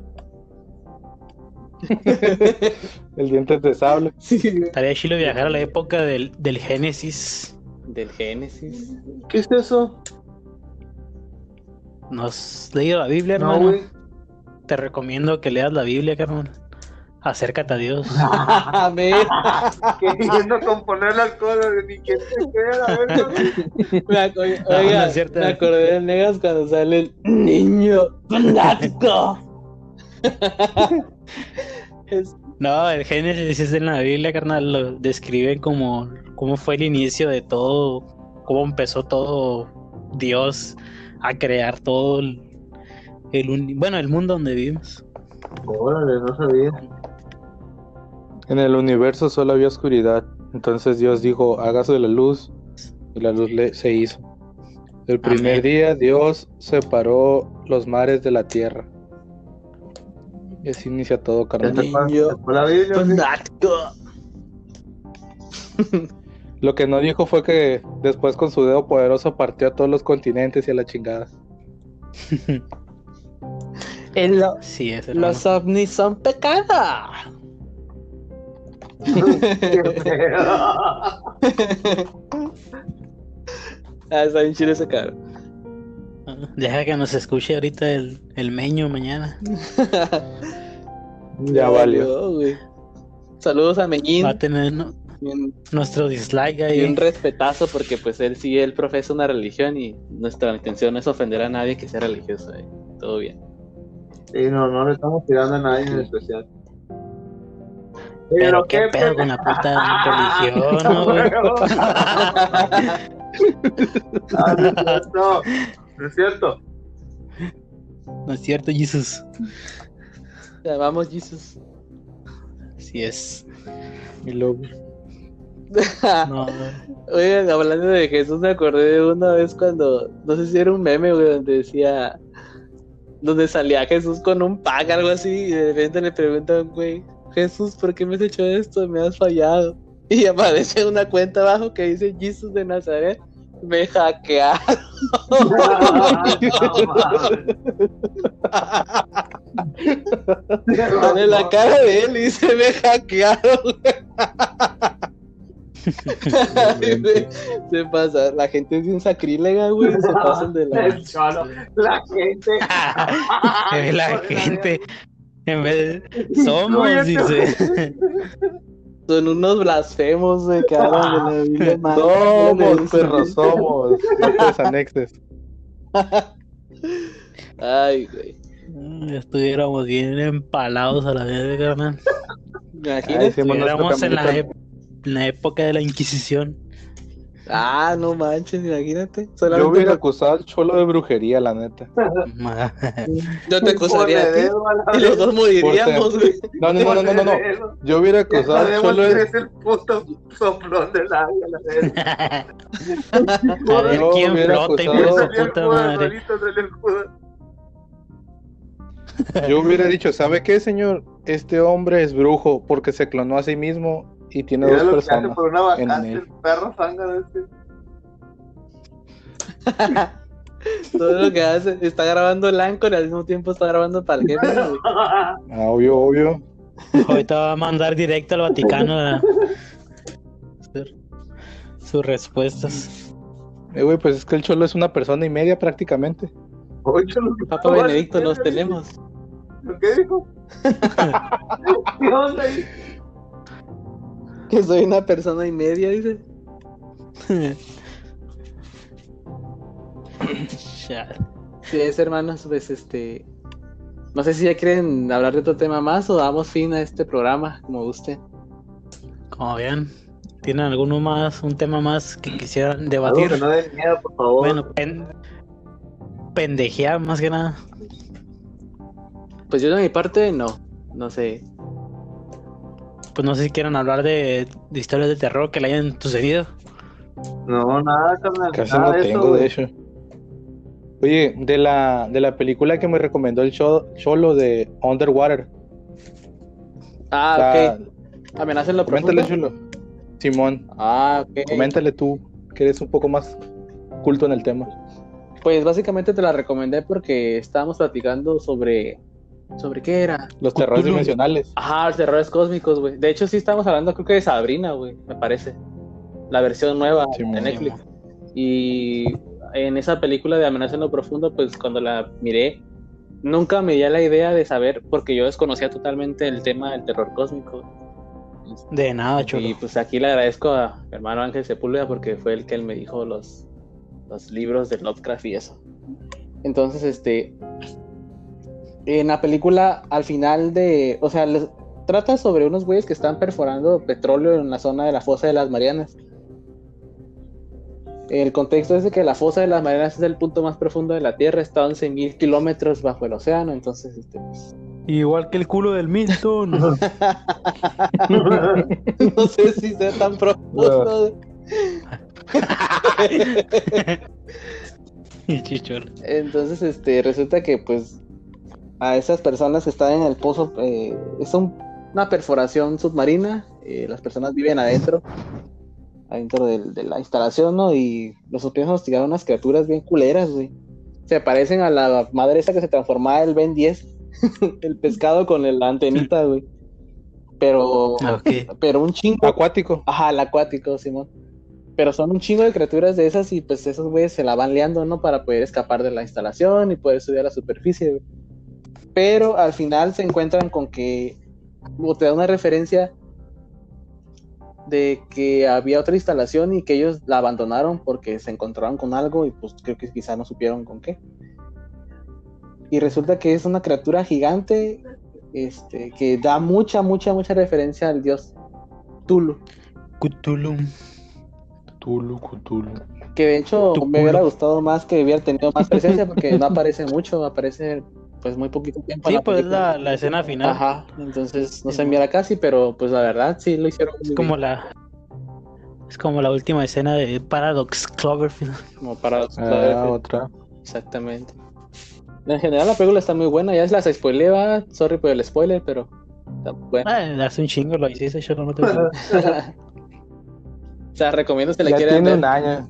[3.17, 4.13] El diente de sable.
[4.17, 7.57] Sí, Estaría chido viajar a la época del, del Génesis.
[7.87, 8.93] del Génesis.
[9.29, 10.01] ¿Qué es eso?
[12.11, 13.77] ¿No has leído la Biblia, No, hermano?
[14.65, 16.49] Te recomiendo que leas la Biblia, carnal.
[17.21, 18.07] Acércate a Dios.
[18.19, 19.15] Amén.
[19.99, 22.99] Queriendo componer las cosas, ni que se queda,
[24.67, 29.39] oiga, me acordé del Negas cuando sale el niño fanático.
[32.07, 34.71] Es- No, el Génesis es en la Biblia, carnal.
[34.71, 38.01] Lo describen como cómo fue el inicio de todo,
[38.45, 39.67] cómo empezó todo
[40.17, 40.75] Dios
[41.21, 42.41] a crear todo el,
[43.75, 45.03] bueno, el mundo donde vivimos.
[45.65, 46.71] Órale, no sabía.
[48.47, 50.23] En el universo solo había oscuridad.
[50.53, 52.51] Entonces Dios dijo, hágase la luz.
[53.15, 54.19] Y la luz le- se hizo.
[55.07, 55.61] El primer Amén.
[55.63, 58.87] día Dios separó los mares de la tierra.
[60.63, 61.91] Y así inicia todo, güey.
[62.93, 63.69] fanático.
[66.61, 70.01] Lo que no dijo fue que después con su dedo poderoso partió a todos los
[70.01, 71.27] continentes y a la chingada.
[74.15, 76.63] Lo- Sí, es los ovnis son pecado.
[79.05, 80.39] Qué feo.
[84.09, 85.13] Ah, está bien chido ese cara.
[86.55, 89.39] Deja que nos escuche ahorita el, el meño mañana.
[91.39, 92.31] Ya valió.
[92.31, 92.57] güey.
[93.37, 94.25] Saludos a Meñín.
[94.25, 94.73] Va a tener.
[95.21, 96.83] Y nuestro dislike y ahí.
[96.83, 101.05] un respetazo porque pues él sí, él profesa una religión y nuestra intención no es
[101.05, 102.51] ofender a nadie que sea religioso.
[102.55, 102.65] eh.
[102.99, 103.39] Todo bien.
[104.33, 106.47] Sí, no, no le estamos tirando a nadie en especial.
[108.35, 111.21] Pero qué pedo con la puta religión, ¿no, güey?
[114.37, 115.41] Ah, no.
[115.97, 116.61] No es cierto.
[118.07, 119.23] No es cierto, Jesus.
[120.63, 121.59] Ya, vamos, Jesus.
[122.77, 123.45] Así es.
[124.25, 124.61] Y luego,
[126.29, 126.47] No,
[127.11, 130.81] Oigan, hablando de Jesús, me acordé de una vez cuando, no sé si era un
[130.81, 132.19] meme, güey, donde decía,
[133.21, 137.75] donde salía Jesús con un pack, algo así, y de repente le preguntan, güey, Jesús,
[137.75, 138.87] ¿por qué me has hecho esto?
[138.87, 139.77] Me has fallado.
[140.09, 143.19] Y aparece una cuenta abajo que dice Jesús de Nazaret,
[143.63, 144.59] me hackearon.
[151.01, 153.79] Pone la cara de él y dice, me hackearon.
[156.55, 157.27] Ay, güey,
[157.71, 160.87] se pasa, la gente es bien sacrílega, güey, se pasan de la...
[160.87, 161.45] El cholo,
[161.75, 162.51] la gente.
[163.93, 164.81] La gente.
[165.45, 166.43] En vez de.
[166.43, 167.95] Somos, dice.
[169.07, 173.91] Son unos blasfemos, güey, hablan de la Biblia madre, Somos, perros, somos.
[174.19, 175.13] No te desanexes.
[177.59, 178.35] Ay, güey.
[178.69, 181.99] Mm, Estuviéramos bien empalados a la vez, carnal.
[182.73, 183.25] Imagínate.
[183.41, 186.55] hemos- Estuviéramos la, en la época de la Inquisición.
[187.49, 189.29] Ah, no manches, imagínate.
[189.39, 191.87] Yo hubiera por- acusado al cholo de brujería, la neta.
[193.49, 194.41] Yo te acusaría a ti.
[194.41, 196.33] Dedo Y los dos moriríamos, güey.
[196.61, 197.31] No, no, no, no, no.
[197.83, 199.11] Yo hubiera acusado al cholo de...
[199.11, 200.05] eres el puto
[200.37, 202.47] soplón del área, la verga.
[203.77, 206.21] A ver Yo quién hubiera flota, hijo acusado- el puta madre.
[209.49, 211.03] Yo hubiera dicho, ¿sabe qué, señor?
[211.25, 214.91] Este hombre es brujo porque se clonó a sí mismo y tiene Mira dos lo
[214.93, 215.35] que hace personas.
[215.35, 216.17] por una en vacante, él.
[216.17, 217.39] el perro zángano este.
[220.97, 224.21] Todo lo que hace, está grabando el Anchor y al mismo tiempo está grabando para
[224.21, 224.79] el jefe, güey.
[224.83, 226.41] Ah, obvio, obvio.
[227.07, 229.21] Ahorita va a mandar directo al Vaticano a
[230.59, 230.93] hacer
[231.79, 233.13] sus respuestas.
[233.73, 236.29] Eh, güey, pues es que el cholo es una persona y media prácticamente.
[236.83, 238.99] Ocho, lo que Papa Benedicto, los tenemos.
[239.63, 240.27] ¿Lo qué dijo?
[241.99, 242.65] ¿Qué onda ahí?
[244.49, 246.19] Que soy una persona y media, dice.
[250.89, 251.07] Ya.
[251.63, 253.25] Sí, es hermanos, pues este.
[254.13, 257.05] No sé si ya quieren hablar de otro tema más o damos fin a este
[257.05, 258.17] programa, como guste.
[259.29, 259.91] Como vean,
[260.41, 263.29] ¿tienen alguno más, un tema más que quisieran debatir?
[263.29, 264.39] que no den miedo, por favor.
[264.47, 265.07] Bueno, pen-
[266.33, 267.55] pendejear más que nada.
[269.49, 270.57] Pues yo de mi parte, no.
[270.95, 271.43] No sé.
[273.17, 276.45] Pues no sé si quieren hablar de, de historias de terror que le hayan sucedido.
[277.47, 278.51] No, nada, carnal.
[278.51, 279.39] Casi nada no de eso, tengo, güey.
[279.39, 279.61] de hecho.
[281.01, 285.47] Oye, de la, de la película que me recomendó el cho- cholo de Underwater.
[287.09, 288.39] Ah, la- ok.
[288.39, 289.47] Amenaza en lo Coméntale, profundo.
[289.49, 289.67] chulo.
[290.19, 291.39] Simón, Ah, ok.
[291.49, 292.19] coméntale tú,
[292.53, 293.35] que eres un poco más
[294.03, 294.67] culto en el tema.
[295.41, 298.99] Pues básicamente te la recomendé porque estábamos platicando sobre.
[299.57, 300.27] ¿Sobre qué era?
[300.41, 300.93] Los terrores Cthulhu.
[300.95, 301.51] dimensionales.
[301.55, 302.97] Ajá, los terrores cósmicos, güey.
[302.97, 305.55] De hecho, sí estábamos hablando, creo que de Sabrina, güey, me parece.
[306.29, 307.41] La versión nueva Sí, de.
[307.41, 307.75] Netflix.
[308.35, 309.05] Y
[309.53, 312.61] en esa película de Amenaza en lo Profundo, pues cuando la miré,
[313.23, 317.13] nunca me dio la idea de saber, porque yo desconocía totalmente el tema del terror
[317.15, 317.63] cósmico.
[318.71, 319.47] De nada, Y chulo.
[319.59, 322.75] pues aquí le agradezco a mi hermano Ángel Sepúlveda porque fue el que él me
[322.75, 323.45] dijo los,
[324.09, 325.59] los libros de Lovecraft y eso.
[326.43, 327.33] Entonces, este.
[328.87, 330.97] En la película, al final de.
[331.01, 331.49] O sea, les-
[331.87, 335.33] trata sobre unos güeyes que están perforando petróleo en la zona de la fosa de
[335.33, 335.97] las Marianas.
[338.09, 340.93] El contexto es de que la fosa de las Marianas es el punto más profundo
[340.93, 344.55] de la Tierra, está a 11.000 kilómetros bajo el océano, entonces, este, pues,
[344.87, 346.51] Igual que el culo del Milton.
[346.51, 346.77] no
[349.27, 351.19] sé si sea tan profundo.
[355.29, 355.87] Y chicholo.
[356.03, 357.99] Entonces, este, resulta que pues
[358.79, 361.57] a esas personas que están en el pozo, eh, es un-
[361.93, 365.01] una perforación submarina, eh, las personas viven adentro,
[366.09, 367.73] adentro de la instalación, ¿no?
[367.73, 370.51] Y los empiezan a hostigar unas criaturas bien culeras, güey.
[371.05, 373.85] Se parecen a la madre esa que se transformaba el Ben 10,
[374.61, 376.43] el pescado con el- la antenita, güey.
[377.39, 377.99] Pero, Ok.
[378.59, 379.27] pero un chingo.
[379.27, 379.83] Acuático.
[379.85, 381.07] Ajá, el acuático, Simón.
[381.75, 384.53] Pero son un chingo de criaturas de esas y pues esos güeyes se la van
[384.53, 384.99] liando, ¿no?
[385.01, 388.01] Para poder escapar de la instalación y poder subir a la superficie, güey.
[388.97, 391.19] Pero al final se encuentran con que,
[391.77, 392.91] o te da una referencia
[394.69, 399.27] de que había otra instalación y que ellos la abandonaron porque se encontraron con algo
[399.27, 400.97] y pues creo que quizá no supieron con qué.
[402.71, 404.83] Y resulta que es una criatura gigante
[405.31, 408.33] este, que da mucha, mucha, mucha referencia al dios
[409.05, 409.37] Tulu.
[409.99, 410.57] Cthulhu.
[411.67, 412.71] Cthulhu, Cthulhu.
[413.13, 416.87] Que de hecho me hubiera gustado más que hubiera tenido más presencia porque no aparece
[416.87, 417.83] mucho, aparece
[418.21, 419.09] pues muy poquito tiempo.
[419.09, 419.73] Sí, la pues película.
[419.73, 420.49] la, la escena final.
[420.49, 424.15] Ajá, entonces no se mira casi, pero pues la verdad sí lo hicieron muy Es
[424.15, 424.65] como bien, la.
[425.89, 428.53] Es como la última escena de Paradox Cloverfield.
[428.77, 430.29] como para Ah, otra.
[430.61, 431.33] exactamente.
[432.25, 435.61] En general la película está muy buena, ya es las spoileaba, sorry por el spoiler,
[435.65, 435.87] pero
[436.39, 436.91] está buena.
[437.21, 438.91] Ah, hace un chingo lo hiciste, yo no te o
[440.93, 442.17] sea, recomiendo si la Ya quieren tiene ver.
[442.19, 442.69] un año.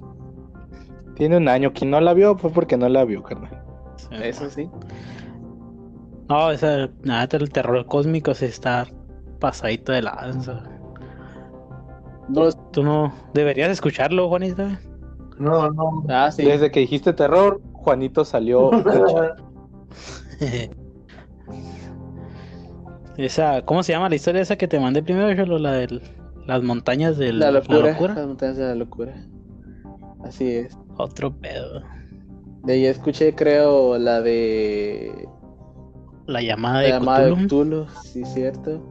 [1.16, 1.74] Tiene un año.
[1.74, 3.64] Quien no la vio fue porque no la vio, carnal.
[4.22, 4.70] Eso sí.
[6.30, 8.88] No, esa, nada, el terror cósmico se está
[9.40, 10.64] pasadito de lanza.
[12.30, 14.64] Los, Tú no deberías escucharlo, Juanito.
[14.64, 14.78] güey.
[15.40, 16.04] No, no.
[16.10, 16.44] Ah, sí.
[16.44, 18.72] Desde que dijiste terror, Juanito salió.
[23.18, 25.60] esa, ¿cómo se llama la historia esa que te mandé primero, Cholo?
[25.60, 26.02] La de
[26.46, 29.14] las montañas de La locura, Las montañas de la locura.
[30.24, 30.78] Así es.
[30.98, 31.84] Otro pedo.
[32.64, 35.27] De ahí escuché, creo, la de.
[36.28, 37.48] La llamada La de llamada de Cthulhu.
[37.86, 38.82] Cthulhu, sí, cierto.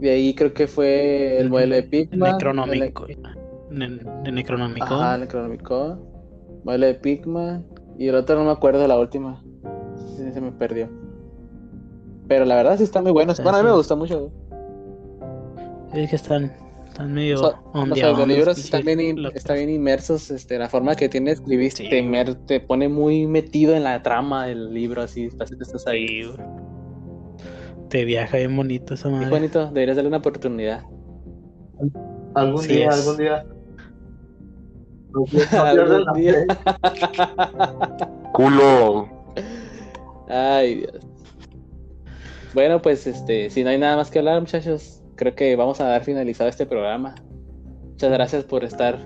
[0.00, 2.32] De ahí creo que fue el modelo de Pigman.
[2.32, 3.06] Necronómico.
[3.06, 3.18] el-
[3.70, 4.92] Ne- De Necronomicon.
[4.92, 6.00] Ajá, Necronomicon.
[6.64, 7.64] Modelo de Pigman.
[7.98, 9.42] Y el otro no me acuerdo, la última.
[10.16, 10.88] Sí, se me perdió.
[12.28, 13.32] Pero la verdad sí está muy bueno.
[13.42, 14.30] Bueno, a mí me gusta mucho.
[15.94, 16.52] Es que están,
[16.92, 19.36] están medio O sea, los libros están bien, in- locos.
[19.38, 21.88] están bien inmersos, este, la forma que tiene de escribir Sí,
[22.46, 26.24] te, pone muy metido en la trama del libro, así, que estás ahí.
[26.24, 26.36] Güey.
[27.88, 29.30] Te viaja bien bonito esa Qué madre.
[29.30, 30.82] bonito, deberías darle una oportunidad.
[32.34, 32.94] Algún Sí día, es.
[33.00, 33.46] algún día.
[35.14, 36.34] No, pi- no pierdas Algún la día.
[36.34, 38.06] fe.
[38.32, 39.08] Culo.
[40.28, 40.92] Ay, Dios.
[42.54, 45.84] Bueno, pues este, si no hay nada más que hablar, muchachos, creo que vamos a
[45.84, 47.14] dar finalizado este programa.
[47.90, 48.98] Muchas gracias por estar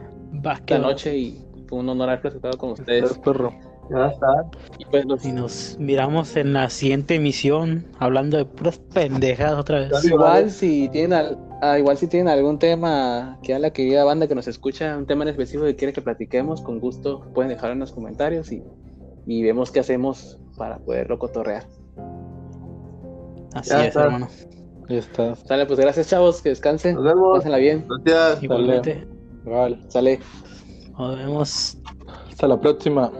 [0.42, 3.18] esta noche y fue un honor haber platicado con ustedes.
[3.18, 3.52] Perro.
[3.90, 4.26] Ya está.
[4.78, 9.80] Y pues los- Y nos miramos en la siguiente emisión hablando de puras pendejas otra
[9.80, 10.04] vez.
[10.04, 14.26] Igual si tienen al- ah, igual si tienen algún tema que a la querida banda
[14.26, 17.74] que nos escucha, un tema en específico que quiere que platiquemos, con gusto pueden dejarlo
[17.74, 18.62] en los comentarios y,
[19.26, 21.64] y vemos qué hacemos para poderlo cotorrear.
[23.54, 24.04] Así Ya es, está.
[24.04, 24.28] hermano.
[24.88, 25.34] Ya está.
[25.34, 27.38] Sale, pues gracias chavos, que descansen, Nos vemos.
[27.38, 28.42] pásenla bien, Gracias.
[28.42, 29.06] Igualmente.
[29.44, 29.78] Vale.
[29.88, 30.20] sale.
[30.98, 31.78] Nos vemos.
[32.28, 33.10] Hasta la próxima.